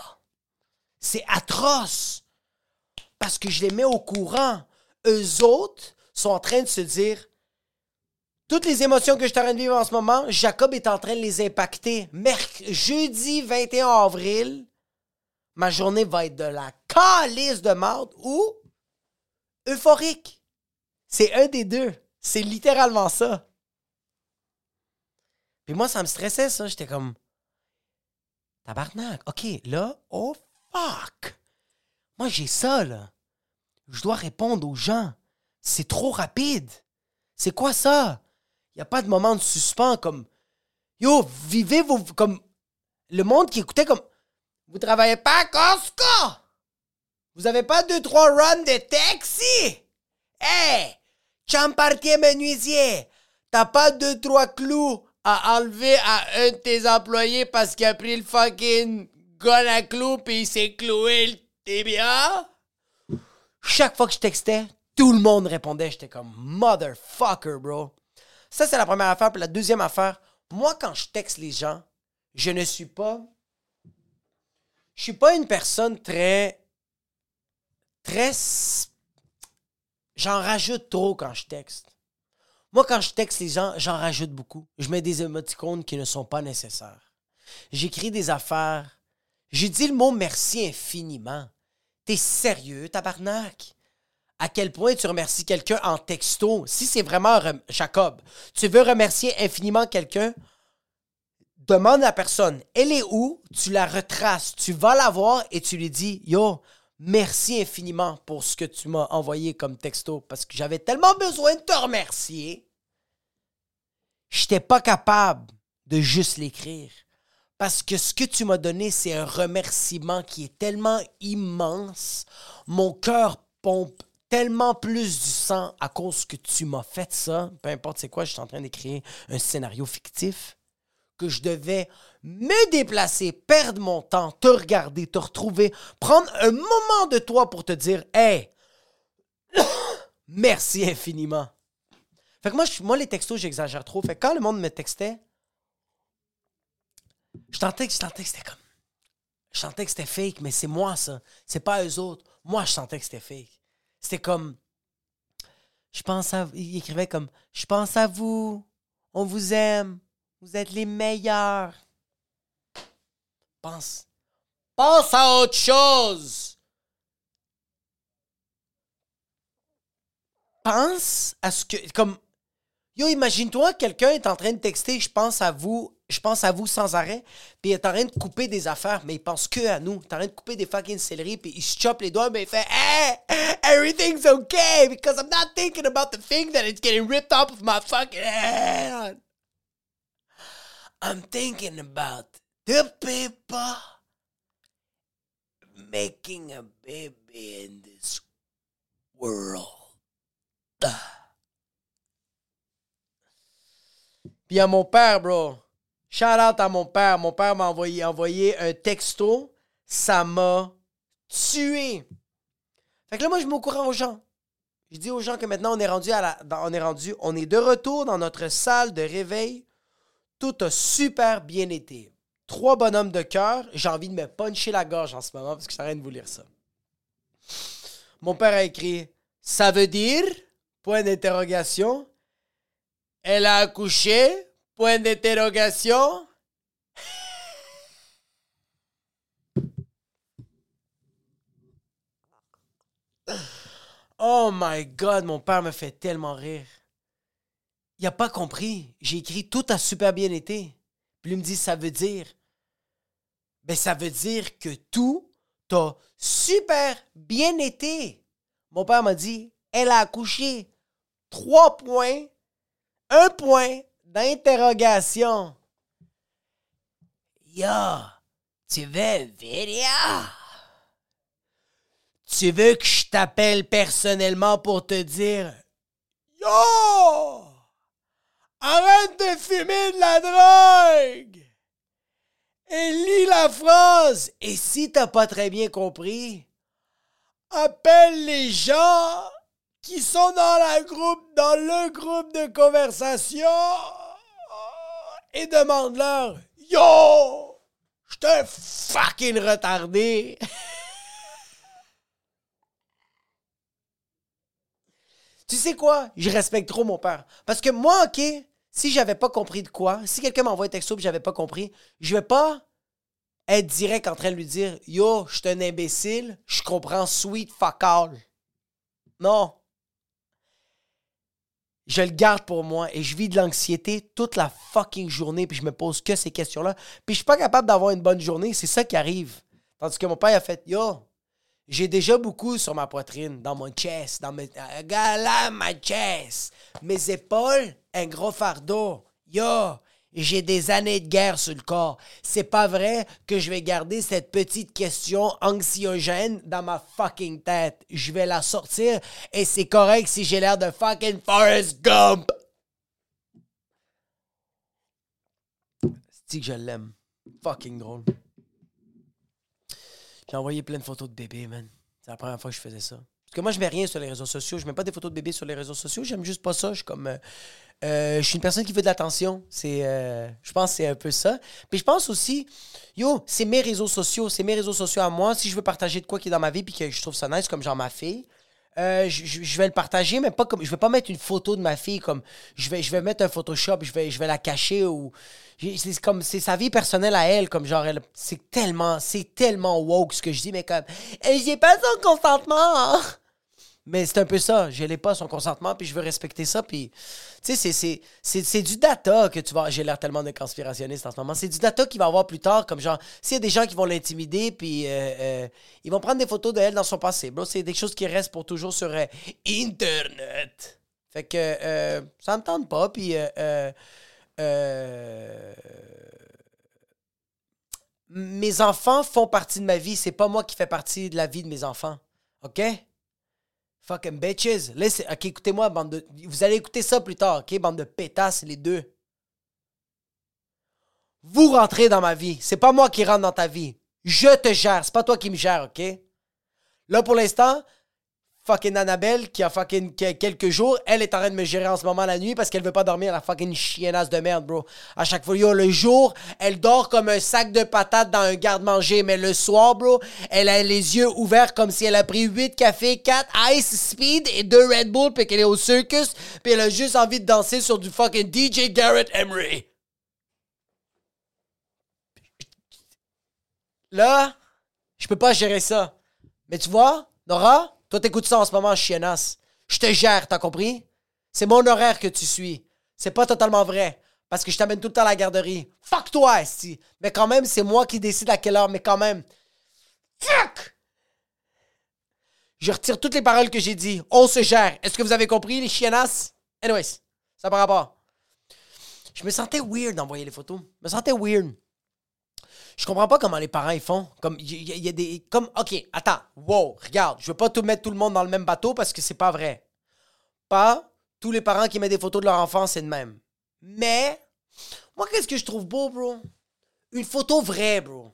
[0.99, 2.23] C'est atroce.
[3.19, 4.61] Parce que je les mets au courant.
[5.05, 7.23] Eux autres sont en train de se dire,
[8.51, 10.85] toutes les émotions que je suis en train de vivre en ce moment, Jacob est
[10.85, 12.09] en train de les impacter.
[12.67, 14.67] jeudi 21 avril,
[15.55, 18.43] ma journée va être de la calice de marde ou
[19.69, 20.43] euphorique.
[21.07, 21.93] C'est un des deux.
[22.19, 23.47] C'est littéralement ça.
[25.65, 26.67] Puis moi, ça me stressait, ça.
[26.67, 27.13] J'étais comme.
[28.65, 29.21] Tabarnak.
[29.29, 30.35] OK, là, oh
[30.73, 31.39] fuck.
[32.17, 33.13] Moi, j'ai ça, là.
[33.87, 35.13] Je dois répondre aux gens.
[35.61, 36.69] C'est trop rapide.
[37.37, 38.21] C'est quoi ça?
[38.85, 40.25] Pas de moment de suspens comme
[40.99, 41.99] Yo, vivez vos.
[42.15, 42.39] Comme.
[43.09, 44.01] Le monde qui écoutait comme.
[44.67, 46.37] Vous travaillez pas à Costco!
[47.35, 49.79] Vous avez pas deux, trois runs de taxi!
[50.39, 50.95] Hey!
[51.49, 53.07] Champartier menuisier!
[53.49, 57.93] T'as pas deux, trois clous à enlever à un de tes employés parce qu'il a
[57.93, 59.09] pris le fucking
[59.39, 62.47] gun à clous pis il s'est cloué le tibia?
[63.61, 65.91] Chaque fois que je textais, tout le monde répondait.
[65.91, 67.91] J'étais comme motherfucker, bro.
[68.51, 69.31] Ça, c'est la première affaire.
[69.31, 71.81] Puis la deuxième affaire, moi, quand je texte les gens,
[72.35, 73.21] je ne suis pas.
[74.93, 76.63] Je suis pas une personne très.
[78.03, 78.31] Très.
[80.15, 81.87] J'en rajoute trop quand je texte.
[82.73, 84.67] Moi, quand je texte les gens, j'en rajoute beaucoup.
[84.77, 87.13] Je mets des émoticônes qui ne sont pas nécessaires.
[87.71, 88.99] J'écris des affaires.
[89.49, 91.49] J'ai dit le mot merci infiniment.
[92.05, 93.75] T'es sérieux, tabarnak?
[94.41, 96.65] À quel point tu remercies quelqu'un en texto.
[96.65, 98.19] Si c'est vraiment Jacob,
[98.55, 100.33] tu veux remercier infiniment quelqu'un,
[101.57, 103.39] demande à la personne, elle est où?
[103.55, 106.59] Tu la retraces, tu vas la voir et tu lui dis, yo,
[106.97, 111.53] merci infiniment pour ce que tu m'as envoyé comme texto parce que j'avais tellement besoin
[111.53, 112.67] de te remercier.
[114.29, 115.53] Je n'étais pas capable
[115.85, 116.89] de juste l'écrire.
[117.59, 122.25] Parce que ce que tu m'as donné, c'est un remerciement qui est tellement immense.
[122.65, 127.67] Mon cœur pompe tellement plus du sang à cause que tu m'as fait ça, peu
[127.67, 130.57] importe c'est quoi, je suis en train d'écrire un scénario fictif,
[131.17, 131.89] que je devais
[132.23, 137.65] me déplacer, perdre mon temps, te regarder, te retrouver, prendre un moment de toi pour
[137.65, 138.49] te dire Hey,
[140.29, 141.49] merci infiniment.
[142.41, 144.01] Fait que moi, moi les textos, j'exagère trop.
[144.01, 145.19] Fait que quand le monde me textait,
[147.49, 148.55] je sentais que, c'était comme.
[149.51, 151.19] Je sentais que c'était fake, mais c'est moi ça.
[151.45, 152.23] C'est pas eux autres.
[152.45, 153.60] Moi, je sentais que c'était fake.
[154.01, 154.57] C'était comme.
[155.91, 156.49] Je pense à.
[156.53, 158.65] Il écrivait comme Je pense à vous.
[159.13, 159.99] On vous aime.
[160.41, 161.73] Vous êtes les meilleurs.
[163.61, 164.07] Pense.
[164.75, 166.57] Pense à autre chose.
[170.63, 171.91] Pense à ce que.
[171.93, 172.17] Comme.
[172.95, 176.51] Yo, imagine-toi, quelqu'un est en train de texter Je pense à vous je pense à
[176.51, 177.23] vous sans arrêt,
[177.61, 179.93] puis il est en train de couper des affaires, mais il pense que à nous.
[179.93, 182.29] Il est en train de couper des fucking céleri, puis il se chope les doigts,
[182.29, 183.17] mais il fait Hey,
[183.63, 187.61] everything's okay, because I'm not thinking about the thing that it's getting ripped off of
[187.61, 189.21] my fucking hand.
[191.01, 192.25] I'm thinking about
[192.65, 193.75] the people
[195.91, 198.21] making a baby in this
[199.17, 199.67] world.
[204.47, 205.57] Puis à mon père, bro.
[206.13, 207.17] Shout out à mon père.
[207.17, 209.55] Mon père m'a envoyé, un texto.
[209.85, 210.71] Ça m'a
[211.29, 212.05] tué.
[213.09, 214.21] Fait que là, moi, je m'encourage aux gens.
[214.91, 217.33] Je dis aux gens que maintenant, on est rendu à la, on est rendu, on
[217.35, 219.65] est de retour dans notre salle de réveil.
[220.37, 222.11] Tout a super bien été.
[222.45, 223.65] Trois bonhommes de cœur.
[223.73, 226.09] J'ai envie de me puncher la gorge en ce moment parce que je de vous
[226.09, 226.43] lire ça.
[228.19, 229.07] Mon père a écrit
[229.41, 230.25] Ça veut dire
[230.83, 232.05] Point d'interrogation.
[233.23, 234.50] Elle a accouché
[234.81, 236.27] Point d'interrogation.
[244.17, 246.65] Oh my God, mon père me fait tellement rire.
[247.99, 248.95] Il a pas compris.
[248.99, 250.75] J'ai écrit tout a super bien été.
[251.21, 252.25] Puis il me dit, ça veut dire.
[253.63, 255.29] Ben, ça veut dire que tout
[255.73, 258.25] a super bien été.
[258.71, 260.73] Mon père m'a dit, elle a accouché.
[261.29, 262.25] Trois points.
[263.11, 263.81] Un point
[264.11, 265.55] d'interrogation.
[267.45, 267.67] Yo,
[268.69, 269.85] tu veux vidéo?
[272.29, 275.53] Tu veux que je t'appelle personnellement pour te dire
[276.41, 277.45] Yo!
[278.59, 281.37] Arrête de fumer de la drogue!
[282.69, 284.31] Et lis la phrase!
[284.41, 286.45] Et si t'as pas très bien compris,
[287.49, 289.23] appelle les gens
[289.81, 293.47] qui sont dans la groupe, dans le groupe de conversation
[295.33, 296.39] et demande-leur
[296.69, 297.57] Yo!
[298.07, 300.37] Je te fucking retardé!
[305.47, 306.09] Tu sais quoi?
[306.15, 307.25] Je respecte trop mon père.
[307.45, 308.21] Parce que moi, OK,
[308.71, 311.73] si j'avais pas compris de quoi, si quelqu'un m'envoie un texto et j'avais pas compris,
[311.99, 312.65] je vais pas
[313.49, 317.51] être direct en train de lui dire Yo, je suis un imbécile, je comprends sweet
[317.51, 318.17] fuck all.
[319.19, 319.53] Non.
[321.91, 325.57] Je le garde pour moi et je vis de l'anxiété toute la fucking journée puis
[325.57, 326.73] je me pose que ces questions-là.
[327.05, 329.41] Puis je suis pas capable d'avoir une bonne journée, c'est ça qui arrive.
[329.77, 331.05] Tandis que mon père a fait Yo,
[331.67, 334.49] j'ai déjà beaucoup sur ma poitrine, dans mon chest, dans mes.
[334.89, 336.53] Là, ma chest.
[336.81, 339.03] Mes épaules, un gros fardeau.
[339.27, 339.73] Yo,
[340.13, 341.97] j'ai des années de guerre sur le corps.
[342.21, 347.85] C'est pas vrai que je vais garder cette petite question anxiogène dans ma fucking tête.
[347.89, 348.99] Je vais la sortir
[349.31, 352.31] et c'est correct si j'ai l'air de fucking Forrest Gump.
[356.27, 356.93] C'est que je l'aime.
[357.43, 358.03] Fucking drôle.
[360.29, 361.67] J'ai envoyé plein de photos de bébés, man.
[362.01, 363.03] C'est la première fois que je faisais ça.
[363.31, 364.57] Parce que moi, je mets rien sur les réseaux sociaux.
[364.57, 366.03] Je mets pas des photos de bébés sur les réseaux sociaux.
[366.03, 366.71] J'aime juste pas ça.
[366.71, 367.07] Je suis comme.
[367.07, 367.17] Euh,
[367.85, 369.41] euh, je suis une personne qui veut de l'attention.
[369.49, 371.39] C'est, euh, je pense que c'est un peu ça.
[371.69, 372.45] Puis je pense aussi,
[372.97, 374.27] yo, c'est mes réseaux sociaux.
[374.27, 375.33] C'est mes réseaux sociaux à moi.
[375.33, 377.15] Si je veux partager de quoi qui est dans ma vie puis que je trouve
[377.15, 378.25] ça nice, comme genre ma fille,
[378.75, 380.61] je, vais le partager, mais pas comme.
[380.61, 382.21] Je vais pas mettre une photo de ma fille comme.
[382.55, 385.13] Je vais, je vais mettre un Photoshop, je vais, je vais la cacher ou
[385.57, 390.13] c'est comme c'est sa vie personnelle à elle comme genre c'est tellement c'est tellement woke
[390.13, 390.83] ce que je dis mais comme
[391.23, 393.01] j'ai pas son consentement hein.
[393.85, 396.61] Mais c'est un peu ça je n'ai pas son consentement puis je veux respecter ça
[396.61, 396.91] puis
[397.43, 401.19] tu sais c'est du data que tu vas j'ai l'air tellement de conspirationniste en ce
[401.19, 403.49] moment c'est du data qu'il va avoir plus tard comme genre s'il y a des
[403.49, 405.47] gens qui vont l'intimider puis euh, euh,
[405.83, 408.05] ils vont prendre des photos de elle dans son passé bro c'est des choses qui
[408.05, 409.05] restent pour toujours sur euh,
[409.47, 413.15] internet fait que ça me tente pas puis
[418.13, 419.95] mes enfants font partie de ma vie.
[419.95, 421.97] C'est pas moi qui fais partie de la vie de mes enfants.
[422.43, 422.61] OK?
[423.81, 424.71] Fucking bitches.
[424.75, 425.05] Listen.
[425.11, 426.07] OK, écoutez-moi, bande de.
[426.27, 427.59] Vous allez écouter ça plus tard, OK?
[427.59, 428.83] Bande de pétasses, les deux.
[431.23, 432.37] Vous rentrez dans ma vie.
[432.41, 433.75] C'est pas moi qui rentre dans ta vie.
[434.03, 434.83] Je te gère.
[434.85, 435.83] C'est pas toi qui me gère, OK?
[436.87, 437.63] Là, pour l'instant,
[438.43, 441.77] fucking Annabelle qui a fucking quelques jours, elle est en train de me gérer en
[441.77, 444.65] ce moment la nuit parce qu'elle veut pas dormir la fucking chiennasse de merde, bro.
[444.95, 448.35] À chaque fois, yo, le jour, elle dort comme un sac de patates dans un
[448.35, 452.23] garde-manger, mais le soir, bro, elle a les yeux ouverts comme si elle a pris
[452.23, 456.53] 8 cafés, 4 Ice Speed et 2 Red Bull puis qu'elle est au circus puis
[456.53, 459.65] elle a juste envie de danser sur du fucking DJ Garrett Emery.
[463.91, 464.35] Là,
[464.97, 465.97] je peux pas gérer ça.
[466.49, 469.37] Mais tu vois, Nora, toi, t'écoutes ça en ce moment, chiennasse.
[469.67, 470.85] Je te gère, t'as compris?
[471.33, 472.65] C'est mon horaire que tu suis.
[472.95, 474.01] C'est pas totalement vrai.
[474.29, 475.69] Parce que je t'amène tout le temps à la garderie.
[475.81, 476.79] Fuck toi, si.
[477.01, 478.69] Mais quand même, c'est moi qui décide à quelle heure.
[478.69, 479.23] Mais quand même.
[480.19, 480.77] Fuck!
[482.59, 484.01] Je retire toutes les paroles que j'ai dit.
[484.09, 484.77] On se gère.
[484.81, 486.33] Est-ce que vous avez compris, les chiennasses?
[486.61, 487.01] Anyways,
[487.35, 487.97] ça par rapport.
[489.13, 490.61] Je me sentais weird d'envoyer les photos.
[490.79, 491.53] Je me sentais weird.
[492.77, 494.07] Je comprends pas comment les parents ils font.
[494.21, 496.19] Comme il y, a des comme OK, attends.
[496.35, 498.93] Wow, regarde, je veux pas tout mettre tout le monde dans le même bateau parce
[498.93, 499.65] que c'est pas vrai.
[500.49, 503.19] Pas tous les parents qui mettent des photos de leur enfant, c'est de même.
[503.61, 504.19] Mais
[504.95, 506.17] moi qu'est-ce que je trouve beau, bro?
[506.91, 508.11] Une photo vraie, bro.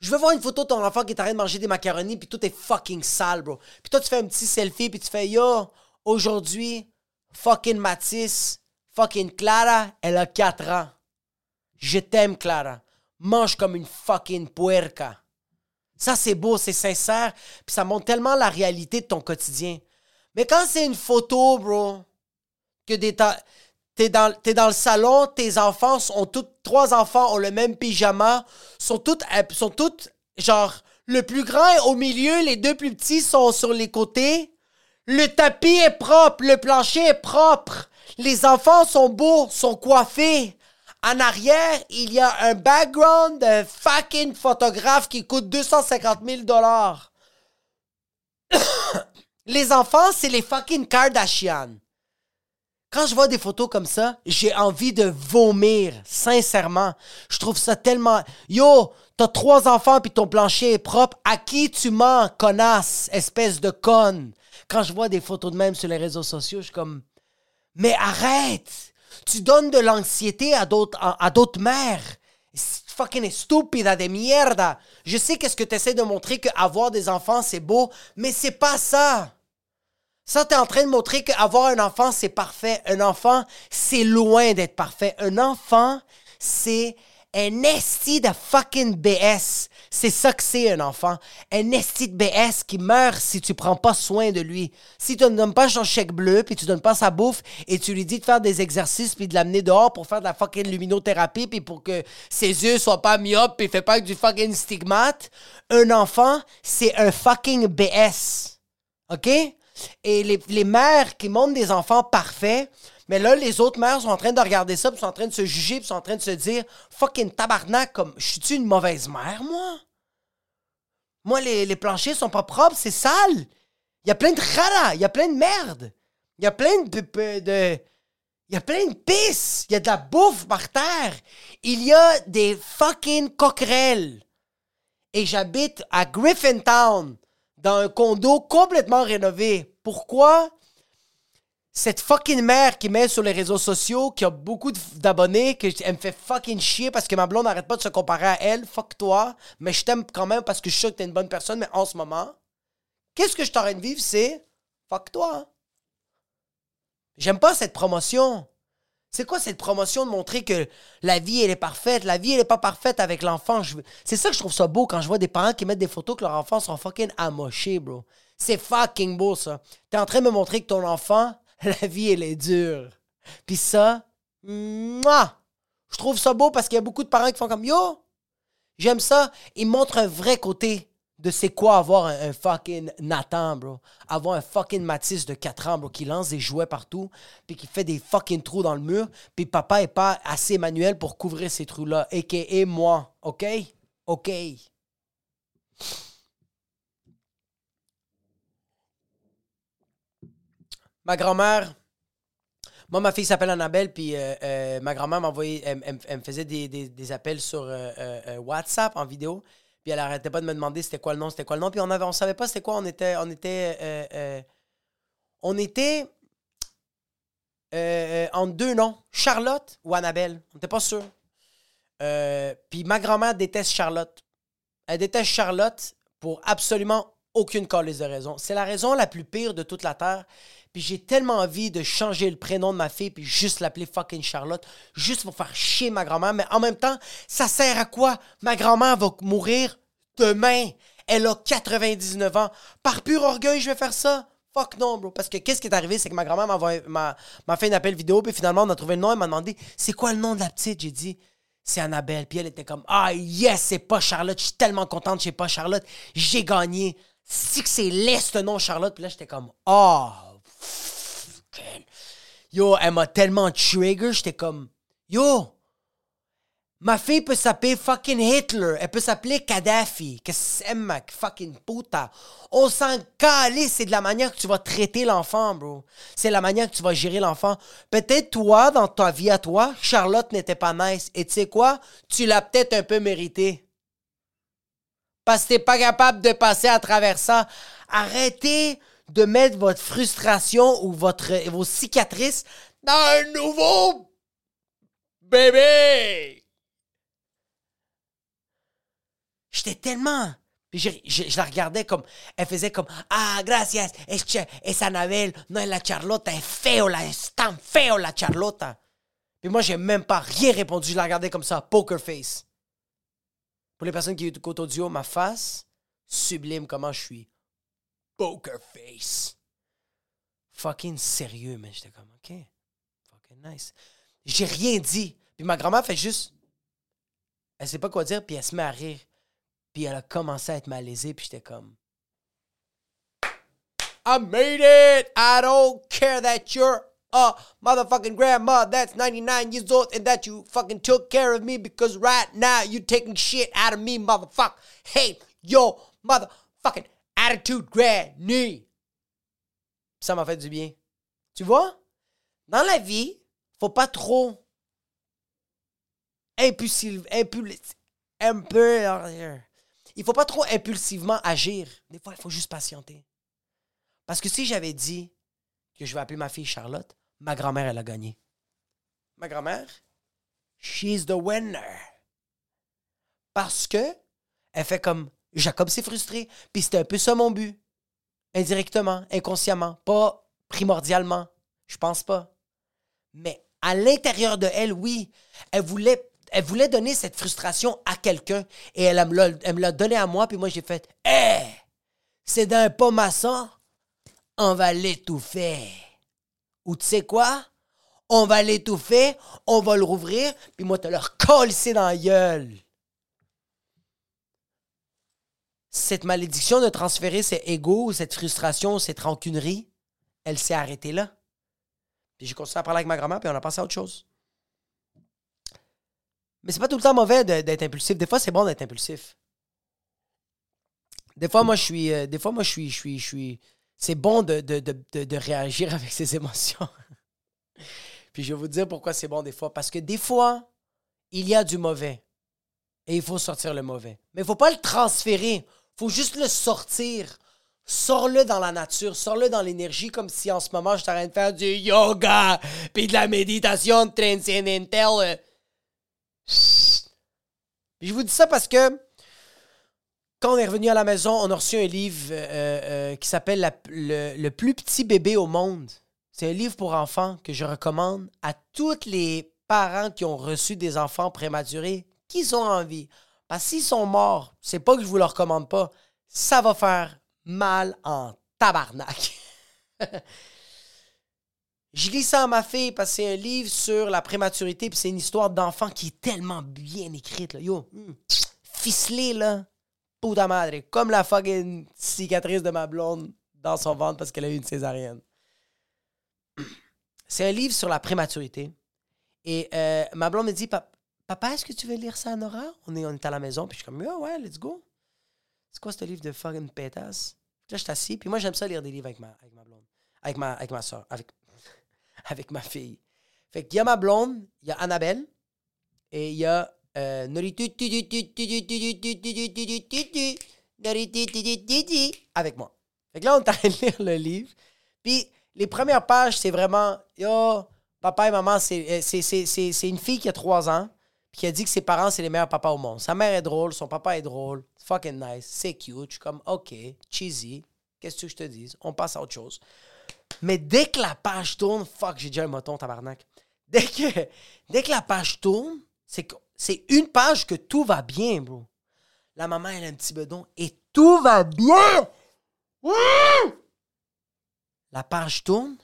[0.00, 1.66] Je veux voir une photo de ton enfant qui est en train de manger des
[1.66, 3.58] macaronis puis tout est fucking sale, bro.
[3.82, 5.70] Puis toi tu fais un petit selfie puis tu fais yo,
[6.04, 6.90] aujourd'hui
[7.32, 8.60] fucking Matisse,
[8.94, 10.88] fucking Clara, elle a 4 ans.
[11.78, 12.82] Je t'aime Clara
[13.20, 15.22] mange comme une fucking puerca.
[15.96, 17.32] Ça, c'est beau, c'est sincère,
[17.66, 19.78] puis ça montre tellement la réalité de ton quotidien.
[20.34, 21.98] Mais quand c'est une photo, bro,
[22.86, 23.12] que t'es
[24.08, 28.46] dans, dans le salon, tes enfants ont tous, trois enfants ont le même pyjama,
[28.78, 30.74] sont toutes, sont toutes, genre,
[31.06, 34.50] le plus grand est au milieu, les deux plus petits sont sur les côtés,
[35.06, 37.90] Le tapis est propre, le plancher est propre.
[38.16, 40.56] Les enfants sont beaux, sont coiffés.
[41.02, 47.12] En arrière, il y a un background de fucking photographe qui coûte 250 000 dollars.
[49.46, 51.70] les enfants, c'est les fucking Kardashian.
[52.90, 56.92] Quand je vois des photos comme ça, j'ai envie de vomir, sincèrement.
[57.30, 58.22] Je trouve ça tellement...
[58.48, 61.16] Yo, t'as trois enfants puis ton plancher est propre.
[61.24, 64.32] À qui tu mens, connasse, espèce de conne?
[64.68, 67.02] Quand je vois des photos de même sur les réseaux sociaux, je suis comme...
[67.76, 68.92] Mais arrête!
[69.26, 72.02] Tu donnes de l'anxiété à d'autres, mères.
[72.86, 74.78] Fucking stupide, des mierda.
[75.04, 78.50] Je sais qu'est-ce que tu essaies de montrer qu'avoir des enfants, c'est beau, mais c'est
[78.50, 79.34] pas ça.
[80.26, 82.82] Ça, t'es en train de montrer qu'avoir un enfant, c'est parfait.
[82.86, 85.14] Un enfant, c'est loin d'être parfait.
[85.18, 86.00] Un enfant,
[86.38, 86.94] c'est
[87.34, 89.68] un esti de fucking BS.
[89.92, 91.16] C'est ça que c'est un enfant.
[91.50, 94.70] Un esti BS qui meurt si tu prends pas soin de lui.
[94.98, 97.76] Si tu ne donnes pas son chèque bleu, puis tu donnes pas sa bouffe, et
[97.80, 100.34] tu lui dis de faire des exercices, puis de l'amener dehors pour faire de la
[100.34, 104.54] fucking luminothérapie, puis pour que ses yeux soient pas myopes, puis fait pas du fucking
[104.54, 105.28] stigmate,
[105.70, 108.60] un enfant, c'est un fucking BS.
[109.12, 109.26] OK?
[110.04, 112.70] Et les, les mères qui montrent des enfants parfaits,
[113.10, 115.26] mais là, les autres mères sont en train de regarder ça, puis sont en train
[115.26, 118.54] de se juger, puis sont en train de se dire fucking tabarnak, comme je suis-tu
[118.54, 119.80] une mauvaise mère, moi?
[121.24, 123.46] Moi, les, les planchers sont pas propres, c'est sale.
[124.04, 125.92] Il y a plein de rara, il y a plein de merde.
[126.38, 127.00] Il y a plein de.
[127.40, 127.78] de
[128.48, 129.66] il y a plein de pisse.
[129.68, 131.14] Il y a de la bouffe par terre.
[131.64, 134.22] Il y a des fucking coquerelles.
[135.12, 137.16] Et j'habite à Griffintown,
[137.58, 139.74] dans un condo complètement rénové.
[139.82, 140.48] Pourquoi?
[141.72, 145.94] Cette fucking mère qui met sur les réseaux sociaux, qui a beaucoup d'abonnés, que elle
[145.94, 148.66] me fait fucking chier parce que ma blonde n'arrête pas de se comparer à elle,
[148.66, 151.28] fuck toi, mais je t'aime quand même parce que je suis que t'es une bonne
[151.28, 152.32] personne, mais en ce moment,
[153.14, 154.44] qu'est-ce que je t'aurais de vivre, c'est
[154.88, 155.46] fuck toi.
[157.16, 158.46] J'aime pas cette promotion.
[159.12, 160.68] C'est quoi cette promotion de montrer que
[161.02, 162.04] la vie, elle est parfaite?
[162.04, 163.62] La vie, elle est pas parfaite avec l'enfant.
[164.04, 165.88] C'est ça que je trouve ça beau quand je vois des parents qui mettent des
[165.88, 168.04] photos que leurs enfants sont fucking amochés, bro.
[168.36, 169.60] C'est fucking beau, ça.
[169.90, 171.34] T'es en train de me montrer que ton enfant,
[171.80, 172.90] la vie, elle est dure.
[173.46, 174.06] Puis ça,
[174.42, 175.36] moi,
[175.90, 178.02] je trouve ça beau parce qu'il y a beaucoup de parents qui font comme Yo,
[178.78, 179.30] j'aime ça.
[179.56, 183.78] Ils montrent un vrai côté de c'est quoi avoir un, fucking Nathan, bro.
[184.08, 187.10] Avoir un fucking Matisse de 4 ans, bro, qui lance des jouets partout,
[187.46, 190.98] puis qui fait des fucking trous dans le mur, puis papa est pas assez manuel
[190.98, 192.64] pour couvrir ces trous-là, a.k.a.
[192.64, 193.44] moi, OK?
[194.06, 194.30] OK?
[201.10, 201.74] Ma grand-mère,
[202.88, 207.12] moi, ma fille s'appelle Annabelle, puis euh, euh, ma grand-mère m'envoyait, elle, me faisait des,
[207.12, 209.42] appels sur euh, WhatsApp en vidéo,
[209.82, 211.70] puis elle arrêtait pas de me demander c'était quoi le nom, c'était quoi le nom,
[211.72, 214.44] puis on avait, on savait pas c'était quoi, on était, on était,
[215.42, 216.06] on était
[218.32, 221.02] en deux noms, Charlotte ou Annabelle, on n'était pas sûr.
[222.70, 224.22] puis ma grand-mère déteste Charlotte.
[224.86, 228.38] Elle déteste Charlotte pour absolument aucune cause de raison.
[228.38, 230.24] C'est la raison la plus pire de toute la Terre.
[230.72, 234.22] Puis j'ai tellement envie de changer le prénom de ma fille puis juste l'appeler fucking
[234.22, 236.32] Charlotte, juste pour faire chier ma grand-mère.
[236.32, 238.18] Mais en même temps, ça sert à quoi?
[238.42, 239.78] Ma grand-mère va mourir
[240.16, 240.68] demain.
[241.06, 242.50] Elle a 99 ans.
[242.82, 244.28] Par pur orgueil, je vais faire ça.
[244.52, 245.10] Fuck non, bro.
[245.10, 246.46] Parce que qu'est-ce qui est arrivé, c'est que ma grand-mère
[246.88, 249.12] m'a fait un appel vidéo, puis finalement, on a trouvé le nom.
[249.12, 250.80] Elle m'a demandé, c'est quoi le nom de la petite?
[250.80, 251.18] J'ai dit,
[251.64, 252.26] c'est Annabelle.
[252.26, 254.38] Puis elle était comme, ah yes, c'est pas Charlotte.
[254.38, 255.84] Je suis tellement contente, c'est pas Charlotte.
[256.14, 256.96] J'ai gagné.
[257.24, 258.94] Si que c'est l'Est, nom Charlotte.
[258.94, 260.10] Puis là, j'étais comme, oh,
[262.52, 264.68] Yo, elle m'a tellement trigger, j'étais comme,
[265.08, 265.54] yo,
[266.80, 272.10] ma fille peut s'appeler fucking Hitler, elle peut s'appeler Kadhafi, que c'est ma fucking puta?
[272.50, 275.84] On s'en calisse, c'est de la manière que tu vas traiter l'enfant, bro.
[276.16, 277.56] C'est la manière que tu vas gérer l'enfant.
[277.90, 281.10] Peut-être toi, dans ta vie à toi, Charlotte n'était pas nice.
[281.14, 281.80] Et tu sais quoi?
[282.08, 283.68] Tu l'as peut-être un peu mérité.
[285.24, 287.46] Parce que t'es pas capable de passer à travers ça.
[287.88, 288.80] Arrêtez
[289.12, 292.44] de mettre votre frustration ou votre, vos cicatrices
[292.82, 294.12] dans un nouveau
[295.20, 296.44] bébé.
[299.50, 300.32] J'étais tellement.
[300.72, 302.04] je, la regardais comme.
[302.36, 302.86] Elle faisait comme.
[303.10, 303.90] Ah, gracias.
[304.06, 304.20] Es,
[304.62, 305.32] es Anabel.
[305.50, 306.32] No, la Charlotta.
[306.32, 306.88] Es feo.
[306.88, 308.80] La, es tan feo la Charlotta.
[309.40, 310.90] Puis moi, j'ai même pas rien répondu.
[310.90, 311.60] Je la regardais comme ça.
[311.60, 312.46] Poker face.
[313.76, 315.66] Pour les personnes qui écoutent audio, ma face
[316.06, 317.29] sublime comment je suis
[318.20, 319.34] poker face.
[320.52, 322.36] Fucking sérieux, mais j'étais comme, OK,
[323.10, 323.72] fucking nice.
[324.26, 325.16] J'ai rien dit.
[325.36, 326.34] Puis ma grand-mère fait juste.
[327.56, 328.98] Elle sait pas quoi dire, puis elle se met à rire.
[329.72, 331.74] Puis elle a commencé à être malaisée, puis j'étais comme.
[334.04, 335.10] I made it.
[335.16, 340.44] I don't care that you're a motherfucking grandma that's 99 years old and that you
[340.50, 344.52] fucking took care of me because right now you taking shit out of me, motherfucker.
[344.84, 346.84] Hey, yo, motherfucking
[347.30, 348.66] attitude granny.
[350.00, 350.72] Ça m'a fait du bien.
[351.34, 351.80] Tu vois?
[352.48, 353.20] Dans la vie,
[353.58, 354.44] faut pas trop
[356.38, 356.52] un
[358.40, 359.40] peu.
[359.96, 361.68] Il faut pas trop impulsivement agir.
[361.90, 363.04] Des fois, il faut juste patienter.
[364.06, 365.12] Parce que si j'avais dit
[365.78, 368.18] que je vais appeler ma fille Charlotte, ma grand-mère, elle a gagné.
[369.16, 369.68] Ma grand-mère,
[370.58, 371.78] she's the winner.
[373.34, 373.96] Parce que
[374.52, 376.28] elle fait comme Jacob s'est frustré.
[376.52, 377.58] Puis c'était un peu ça mon but.
[378.34, 381.26] Indirectement, inconsciemment, pas primordialement.
[381.66, 382.32] Je pense pas.
[383.14, 385.10] Mais à l'intérieur de elle, oui,
[385.52, 390.26] elle voulait, elle donner cette frustration à quelqu'un et elle, me l'a donné à moi.
[390.26, 391.40] Puis moi, j'ai fait Hé,
[392.24, 393.48] c'est d'un pas maçon,
[394.38, 395.58] on va l'étouffer.
[396.64, 397.44] Ou tu sais quoi?
[398.08, 399.16] On va l'étouffer,
[399.46, 402.56] on va le rouvrir, puis moi, te le recoller dans la gueule.
[405.70, 409.68] Cette malédiction de transférer ses égaux, cette frustration, cette rancunerie,
[410.24, 411.14] elle s'est arrêtée là.
[412.18, 414.06] Puis j'ai continué à parler avec ma grand-mère, puis on a passé à autre chose.
[416.42, 417.96] Mais c'est pas tout le temps mauvais d'être impulsif.
[417.96, 419.16] Des fois, c'est bon d'être impulsif.
[421.16, 421.92] Des fois, moi, je suis.
[421.92, 422.70] Euh, des fois, moi, je suis.
[422.70, 423.40] Je suis, je suis
[423.80, 426.68] c'est bon de, de, réagir avec ses émotions.
[428.12, 429.52] Puis je vais vous dire pourquoi c'est bon des fois.
[429.52, 430.48] Parce que des fois,
[431.10, 432.04] il y a du mauvais.
[432.86, 433.98] Et il faut sortir le mauvais.
[434.14, 435.46] Mais il ne faut pas le transférer.
[435.78, 437.18] Faut juste le sortir.
[437.66, 441.12] Sors-le dans la nature, sors-le dans l'énergie, comme si en ce moment je en de
[441.12, 442.40] faire du yoga,
[442.72, 445.20] puis de la méditation transcendantale.
[446.26, 448.76] Je vous dis ça parce que
[450.20, 452.60] quand on est revenu à la maison, on a reçu un livre euh,
[452.92, 455.70] euh, qui s'appelle le, plus petit bébé au monde.
[456.12, 460.56] C'est un livre pour enfants que je recommande à tous les parents qui ont reçu
[460.56, 462.88] des enfants prématurés qui sont en vie.
[463.30, 465.70] Parce qu'ils sont morts, c'est pas que je vous le recommande pas,
[466.08, 469.16] ça va faire mal en tabarnak.
[471.72, 474.76] je lis ça à ma fille parce que c'est un livre sur la prématurité, puis
[474.76, 477.34] c'est une histoire d'enfant qui est tellement bien écrite.
[477.34, 477.40] Là.
[477.40, 477.92] Yo, hmm,
[478.42, 479.44] ficelé, là
[480.00, 484.28] puta madre, comme la fucking cicatrice de ma blonde dans son ventre parce qu'elle a
[484.28, 485.00] eu une césarienne.
[487.06, 488.50] C'est un livre sur la prématurité.
[489.24, 490.48] Et euh, ma blonde me dit
[491.10, 493.18] Papa, est-ce que tu veux lire ça à Nora on est, on est à la
[493.18, 493.48] maison.
[493.48, 494.62] Puis je suis comme Ouais, ouais, let's go.
[495.50, 497.16] C'est quoi ce livre de fucking pétasse
[497.50, 497.96] Là, je suis assis.
[497.96, 499.64] Puis moi, j'aime ça lire des livres avec ma, avec ma blonde.
[500.02, 500.86] Avec ma, avec ma soeur.
[500.88, 501.08] Avec,
[502.04, 502.78] avec ma fille.
[503.32, 505.04] Fait qu'il y a ma blonde, il y a Annabelle
[505.90, 507.08] et il y a euh,
[512.14, 512.56] avec moi.
[512.92, 514.30] Fait que là, on est en train de lire le livre.
[514.84, 517.42] Puis les premières pages, c'est vraiment Yo,
[517.80, 520.68] papa et maman, c'est une fille qui a trois ans,
[521.12, 522.80] puis qui a dit que ses parents, c'est les meilleurs papas au monde.
[522.80, 525.90] Sa mère est drôle, son papa est drôle, fucking nice, c'est cute.
[525.90, 526.54] Je suis comme, OK,
[526.88, 527.44] cheesy,
[527.80, 528.52] qu'est-ce que je te dis?
[528.60, 529.40] On passe à autre chose.
[530.22, 533.06] Mais dès que la page tourne, fuck, j'ai déjà un moton, tabarnak.
[533.48, 534.08] Dès que,
[534.48, 538.46] dès que la page tourne, c'est c'est une page que tout va bien, bro.
[539.14, 541.86] La maman, elle a un petit bedon et tout va bien.
[544.72, 545.58] La page tourne,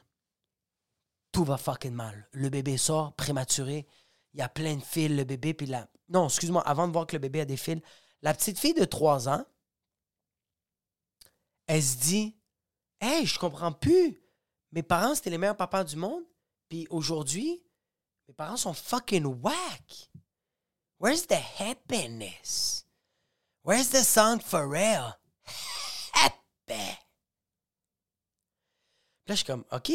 [1.32, 2.28] tout va fucking mal.
[2.32, 3.86] Le bébé sort prématuré.
[4.36, 5.54] Il y a plein de fils, le bébé.
[5.54, 5.88] Puis là.
[6.10, 7.80] Non, excuse-moi, avant de voir que le bébé a des fils,
[8.20, 9.44] la petite fille de 3 ans,
[11.66, 12.36] elle se dit
[13.00, 14.22] Hey, je comprends plus.
[14.72, 16.22] Mes parents, c'était les meilleurs papas du monde.
[16.68, 17.64] Puis aujourd'hui,
[18.28, 20.10] mes parents sont fucking whack.
[20.98, 22.84] Where's the happiness?
[23.64, 25.18] Where's the song for real?
[26.12, 26.98] Happy.
[29.26, 29.92] Là, je suis comme, OK.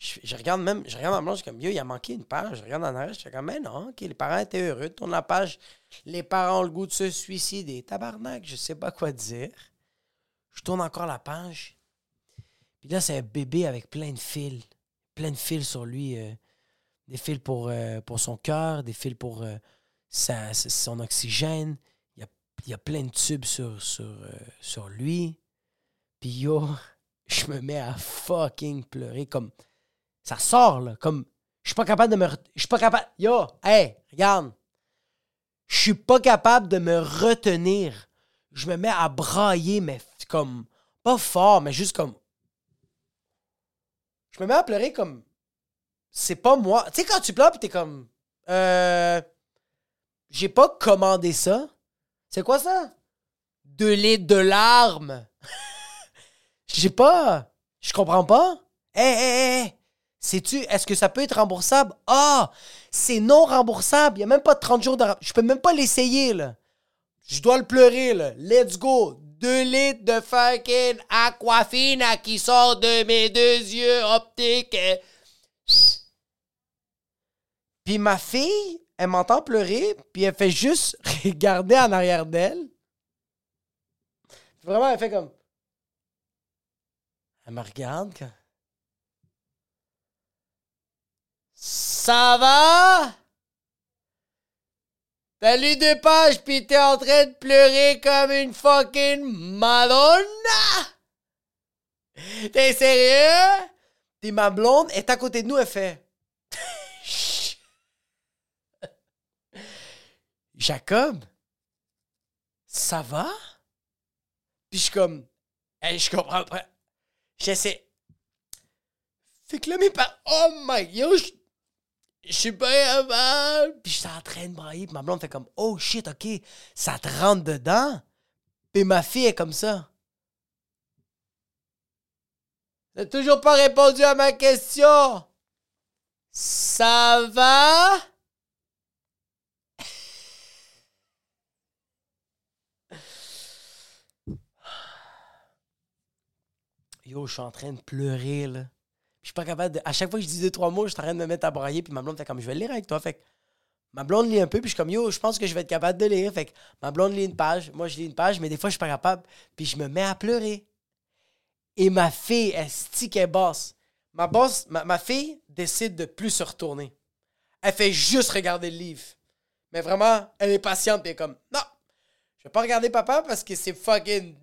[0.00, 2.24] Je, regarde même, je regarde en blanc, je suis comme, yo, il a manqué une
[2.24, 2.58] page.
[2.58, 4.88] Je regarde en arrière, je suis comme, mais non, OK, les parents étaient heureux.
[4.88, 5.58] Tourne la page.
[6.06, 7.82] Les parents ont le goût de se suicider.
[7.82, 9.50] Tabarnak, je sais pas quoi dire.
[10.52, 11.76] Je tourne encore la page.
[12.80, 14.64] Puis là, c'est un bébé avec plein de fils.
[15.14, 16.18] Plein de fils sur lui.
[16.18, 16.32] Euh,
[17.06, 19.42] des fils pour, euh, pour son cœur, des fils pour.
[19.42, 19.56] Euh,
[20.08, 21.76] son oxygène.
[22.16, 22.28] Il y a,
[22.68, 24.16] y a, plein de tubes sur, sur,
[24.60, 25.38] sur lui.
[26.20, 26.66] Puis yo,
[27.26, 29.26] je me mets à fucking pleurer.
[29.26, 29.50] Comme.
[30.22, 30.96] Ça sort, là.
[30.96, 31.24] Comme.
[31.62, 32.28] Je suis pas capable de me.
[32.54, 33.06] Je pas capable.
[33.18, 34.52] Yo, hey, regarde.
[35.66, 38.08] Je suis pas capable de me retenir.
[38.52, 40.64] Je me mets à brailler, mais comme.
[41.02, 42.14] Pas fort, mais juste comme.
[44.30, 45.22] Je me mets à pleurer comme.
[46.10, 46.84] C'est pas moi.
[46.92, 48.08] Tu sais, quand tu pleures, pis t'es comme.
[48.48, 49.20] Euh.
[50.30, 51.68] J'ai pas commandé ça.
[52.28, 52.90] C'est quoi ça?
[53.64, 55.26] De litres de larmes.
[56.66, 57.52] J'ai pas.
[57.80, 58.56] Je comprends pas.
[58.94, 59.79] Hé, hé, hé!
[60.20, 61.94] Sais-tu, est-ce que ça peut être remboursable?
[62.06, 62.52] Ah!
[62.90, 64.18] c'est non remboursable.
[64.18, 66.56] Il n'y a même pas de 30 jours de Je peux même pas l'essayer, là.
[67.26, 68.32] Je dois le pleurer, là.
[68.36, 69.18] Let's go.
[69.20, 74.76] Deux litres de fucking aquafina qui sort de mes deux yeux optiques.
[77.84, 82.68] Puis ma fille, elle m'entend pleurer, puis elle fait juste regarder en arrière d'elle.
[84.62, 85.30] Vraiment, elle fait comme.
[87.46, 88.12] Elle me regarde.
[88.18, 88.30] Quand...
[91.62, 93.14] Ça va?
[95.40, 99.20] T'as lu deux pages pis t'es en train de pleurer comme une fucking
[99.58, 100.24] Madonna?
[102.50, 103.68] T'es sérieux?
[104.22, 106.02] Pis ma blonde est à côté de nous, elle fait.
[110.54, 111.22] Jacob,
[112.64, 113.30] ça va?
[114.70, 115.26] Puis je suis comme,
[115.82, 116.64] hey, je comprends pas.
[117.36, 117.86] J'essaie.
[119.44, 121.39] Fait que là, mes parents, oh my, yo, je
[122.24, 123.80] je suis pas capable.
[123.82, 124.86] Puis j'étais en train de brailler.
[124.86, 126.26] Puis ma blonde fait comme, oh shit, ok,
[126.74, 128.00] ça te rentre dedans?
[128.72, 129.90] Puis ma fille est comme ça.
[132.94, 135.24] T'as toujours pas répondu à ma question.
[136.32, 137.98] Ça va?
[147.04, 148.66] Yo, je suis en train de pleurer, là.
[149.22, 149.80] Je suis pas capable de.
[149.84, 151.26] À chaque fois que je dis deux, trois mots, je suis en train de me
[151.26, 152.98] mettre à brailler, puis ma blonde fait comme je vais le lire avec toi.
[153.00, 153.20] Fait que
[153.92, 155.60] ma blonde lit un peu, puis je suis comme yo, je pense que je vais
[155.60, 156.32] être capable de lire.
[156.32, 158.70] Fait que ma blonde lit une page, moi je lis une page, mais des fois
[158.70, 159.22] je suis pas capable,
[159.56, 160.64] puis je me mets à pleurer.
[161.76, 163.74] Et ma fille, elle stick, elle bosse.
[164.12, 166.92] Ma, boss, ma, fille décide de plus se retourner.
[167.62, 169.02] Elle fait juste regarder le livre.
[169.72, 171.60] Mais vraiment, elle est patiente, puis elle est comme non,
[172.38, 174.34] je vais pas regarder papa parce que c'est fucking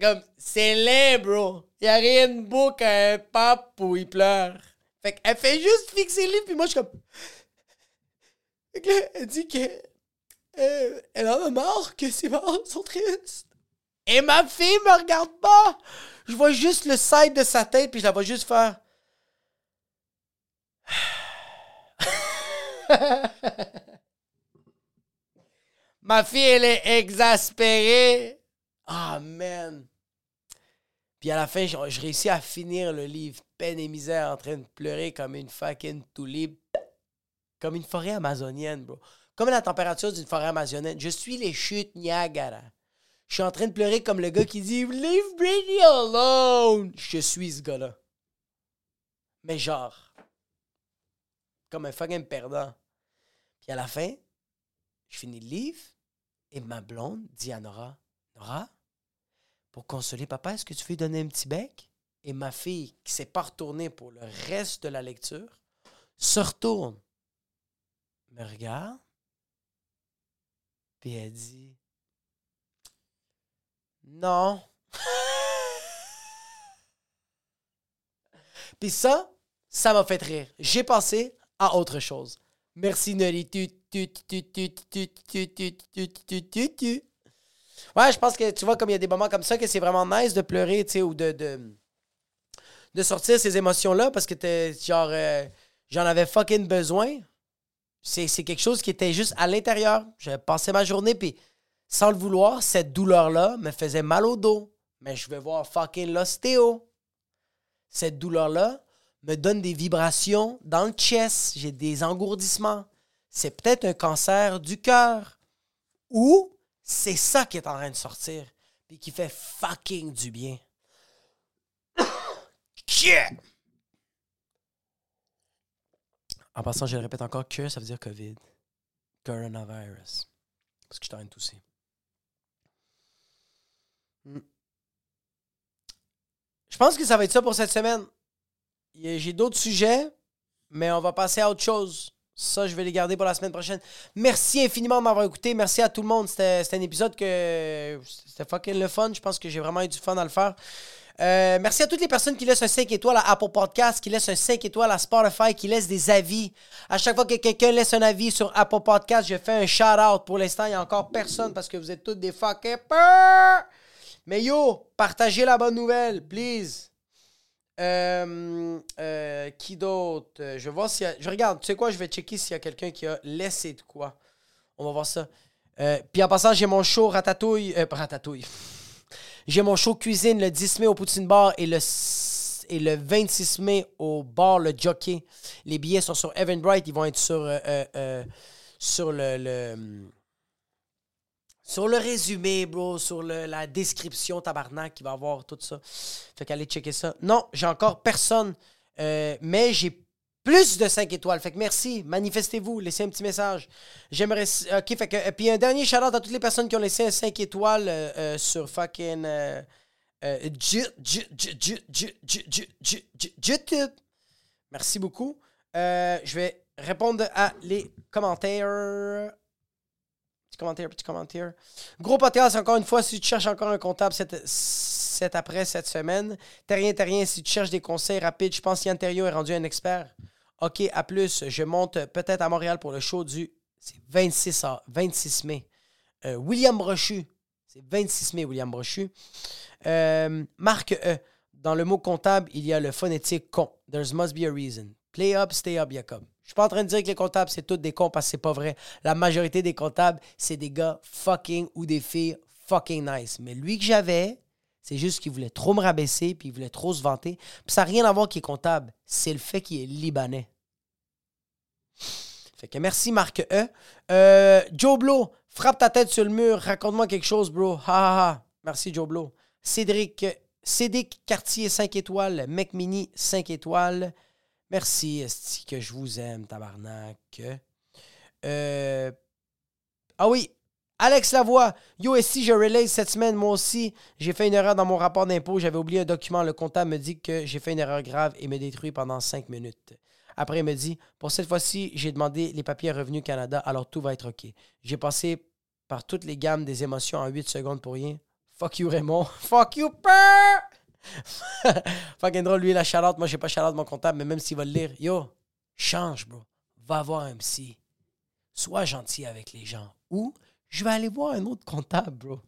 [0.00, 1.64] Comme, c'est laid, bro.
[1.80, 4.58] Y a rien de beau qu'un pape où il pleure.
[5.02, 6.90] Fait qu'elle fait juste fixer livre, puis moi, je suis comme.
[9.14, 9.58] Elle dit que.
[10.58, 13.46] Euh, elle en a marre, que ses parents sont tristes.
[14.06, 15.78] Et ma fille me regarde pas.
[16.26, 18.76] Je vois juste le side de sa tête, puis je la vois juste faire.
[26.02, 28.43] ma fille, elle est exaspérée.
[28.86, 29.86] Ah, man.
[31.20, 34.58] Puis à la fin, je, réussis à finir le livre, peine et misère, en train
[34.58, 36.60] de pleurer comme une fucking tulipe.
[37.60, 39.00] Comme une forêt amazonienne, bro.
[39.34, 41.00] Comme la température d'une forêt amazonienne.
[41.00, 42.60] Je suis les chutes Niagara.
[43.26, 46.92] Je suis en train de pleurer comme le gars qui dit Leave Britney alone.
[46.96, 47.98] Je suis ce gars-là.
[49.44, 50.12] Mais genre,
[51.70, 52.74] comme un fucking perdant.
[53.60, 54.12] Puis à la fin,
[55.08, 55.80] je finis le livre
[56.50, 57.98] et ma blonde dit à Nora
[58.36, 58.68] Nora,
[59.70, 61.90] pour consoler papa, est-ce que tu veux lui donner un petit bec?
[62.22, 65.60] Et ma fille, qui s'est pas retournée pour le reste de la lecture,
[66.16, 66.98] se retourne,
[68.30, 68.98] me regarde,
[71.00, 71.76] puis elle dit
[74.04, 74.62] Non.
[78.80, 79.30] puis ça,
[79.68, 80.48] ça m'a fait rire.
[80.58, 82.40] J'ai passé à autre chose.
[82.74, 83.46] Merci Noli.
[87.96, 89.66] Ouais, je pense que tu vois, comme il y a des moments comme ça, que
[89.66, 94.34] c'est vraiment nice de pleurer, tu sais, ou de, de, sortir ces émotions-là parce que
[94.34, 95.44] t'es genre, euh,
[95.90, 97.18] j'en avais fucking besoin.
[98.02, 100.04] C'est, quelque chose qui était juste à l'intérieur.
[100.18, 101.36] J'avais passé ma journée, puis
[101.88, 104.72] sans le vouloir, cette douleur-là me faisait mal au dos.
[105.00, 106.86] Mais je vais voir fucking l'ostéo.
[107.88, 108.82] Cette douleur-là
[109.22, 111.54] me donne des vibrations dans le chest.
[111.56, 112.84] J'ai des engourdissements.
[113.30, 115.38] C'est peut-être un cancer du cœur.
[116.10, 116.53] Ou
[116.84, 118.46] c'est ça qui est en train de sortir.
[118.86, 120.58] Puis qui fait fucking du bien.
[126.56, 128.36] En passant, je le répète encore, que ça veut dire COVID.
[129.24, 130.30] Coronavirus.
[130.88, 131.60] Parce que je de tousser.
[134.24, 134.38] Hmm.
[136.68, 138.06] Je pense que ça va être ça pour cette semaine.
[138.94, 140.08] J'ai d'autres sujets,
[140.70, 142.13] mais on va passer à autre chose.
[142.36, 143.78] Ça, je vais les garder pour la semaine prochaine.
[144.16, 145.54] Merci infiniment de m'avoir écouté.
[145.54, 146.28] Merci à tout le monde.
[146.28, 148.00] C'était un épisode que.
[148.26, 149.12] C'était fucking le fun.
[149.14, 150.54] Je pense que j'ai vraiment eu du fun à le faire.
[151.20, 154.10] Euh, merci à toutes les personnes qui laissent un 5 étoiles à Apple Podcast, qui
[154.10, 156.52] laissent un 5 étoiles à Spotify, qui laissent des avis.
[156.88, 160.24] À chaque fois que quelqu'un laisse un avis sur Apple Podcast, je fais un shout-out.
[160.26, 162.78] Pour l'instant, il n'y a encore personne parce que vous êtes tous des fucking
[164.26, 166.90] Mais yo, partagez la bonne nouvelle, please.
[167.80, 170.30] Euh, euh, qui d'autre?
[170.40, 171.14] Euh, je vais voir s'il y a...
[171.18, 171.90] Je regarde, tu sais quoi?
[171.90, 174.16] Je vais checker s'il y a quelqu'un qui a laissé de quoi.
[174.78, 175.28] On va voir ça.
[176.12, 177.74] puis en passant, j'ai mon show Ratatouille.
[177.90, 178.44] ratatouille.
[179.46, 181.76] J'ai mon show cuisine le 10 mai au Poutine Bar et le
[182.70, 185.22] et le 26 mai au bar Le Jockey.
[185.66, 186.88] Les billets sont sur Eventbrite.
[186.88, 187.46] Ils vont être sur,
[188.78, 190.10] sur le, le-
[191.66, 195.80] sur le résumé, bro, sur le, la description, tabarnak, il va avoir tout ça.
[196.36, 197.14] Fait qu'allez checker ça.
[197.22, 198.54] Non, j'ai encore personne,
[198.98, 200.04] mais j'ai
[200.44, 201.40] plus de 5 étoiles.
[201.40, 203.66] Fait que merci, manifestez-vous, laissez un petit message.
[204.12, 204.44] J'aimerais.
[204.76, 205.30] Ok, fait que.
[205.30, 208.12] Puis un dernier shout à toutes les personnes qui ont laissé un 5 étoiles euh,
[208.16, 209.26] euh, sur fucking.
[213.42, 213.90] YouTube.
[214.70, 215.38] Merci beaucoup.
[215.74, 219.32] je vais répondre à les commentaires.
[220.54, 221.52] Petit commentaire, petit commentaire.
[222.00, 226.36] Gros podcast, encore une fois, si tu cherches encore un comptable cet, après cette semaine,
[226.64, 227.24] t'as rien, t'as rien.
[227.26, 230.14] Si tu cherches des conseils rapides, je pense qu'Yann Terriot est rendu un expert.
[230.60, 231.42] OK, à plus.
[231.48, 233.50] Je monte peut-être à Montréal pour le show du
[233.80, 235.66] c'est 26, a- 26 mai.
[236.24, 237.26] Euh, William Brochu.
[237.66, 239.10] C'est 26 mai, William Brochu.
[239.86, 241.18] Euh, Marc E.
[241.52, 243.72] Dans le mot comptable, il y a le phonétique con.
[243.90, 244.90] There must be a reason.
[245.10, 246.22] Play up, stay up, Jacob.
[246.44, 248.26] Je suis pas en train de dire que les comptables, c'est tous des cons parce
[248.26, 248.76] que c'est pas vrai.
[249.02, 252.36] La majorité des comptables, c'est des gars fucking ou des filles
[252.66, 253.38] fucking nice.
[253.40, 254.38] Mais lui que j'avais,
[254.82, 257.36] c'est juste qu'il voulait trop me rabaisser puis il voulait trop se vanter.
[257.36, 258.92] Puis ça n'a rien à voir qu'il est comptable.
[259.06, 260.46] C'est le fait qu'il est libanais.
[262.58, 263.66] Fait que merci Marc E.
[264.10, 267.74] Euh, Joe Blow, frappe ta tête sur le mur, raconte-moi quelque chose, bro.
[267.74, 268.44] Ha ha ha.
[268.64, 269.32] Merci Joe Blow.
[269.62, 270.26] Cédric,
[270.62, 274.12] Cédric Cartier 5 étoiles, Mec Mini 5 étoiles.
[274.70, 277.42] Merci, esti, que je vous aime, tabarnak.
[278.44, 279.12] Euh,
[280.18, 280.50] Ah oui,
[280.98, 281.74] Alex Lavoie.
[281.98, 285.26] Yo, si je relais cette semaine, moi aussi, j'ai fait une erreur dans mon rapport
[285.26, 285.58] d'impôt.
[285.58, 286.42] J'avais oublié un document.
[286.42, 289.48] Le comptable me dit que j'ai fait une erreur grave et me détruit pendant 5
[289.48, 289.94] minutes.
[290.36, 293.88] Après, il me dit Pour cette fois-ci, j'ai demandé les papiers à Revenu Canada, alors
[293.88, 294.46] tout va être OK.
[294.82, 295.44] J'ai passé
[295.88, 298.18] par toutes les gammes des émotions en 8 secondes pour rien.
[298.56, 299.24] Fuck you, Raymond.
[299.40, 300.60] Fuck you, peur!
[302.18, 303.18] Fucking drôle, lui, la charlotte.
[303.18, 305.30] Moi, j'ai pas charlotte mon comptable, mais même s'il va le lire, yo,
[305.76, 306.42] change, bro.
[306.86, 307.78] Va voir un psy.
[308.52, 309.92] Sois gentil avec les gens.
[310.10, 310.34] Ou
[310.68, 312.40] je vais aller voir un autre comptable, bro.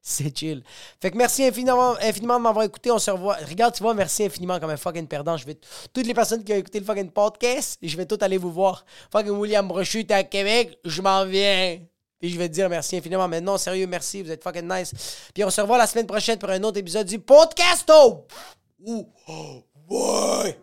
[0.00, 0.62] C'est chill.
[1.00, 2.90] Fait que merci infiniment, infiniment de m'avoir écouté.
[2.90, 3.36] On se revoit.
[3.36, 5.36] Regarde, tu vois, merci infiniment comme un fucking perdant.
[5.36, 5.58] Je vais
[5.92, 8.86] toutes les personnes qui ont écouté le fucking podcast, je vais toutes aller vous voir.
[9.12, 11.80] Fucking William Brochu, t'es à Québec, je m'en viens.
[12.20, 13.28] Puis je vais te dire merci infiniment.
[13.28, 14.92] Mais non, sérieux, merci, vous êtes fucking nice.
[15.34, 17.90] Puis on se revoit la semaine prochaine pour un autre épisode du podcast.
[17.92, 18.26] Oh!
[18.86, 19.08] Ouh!
[19.28, 19.62] Oh!
[19.90, 20.58] Ouais!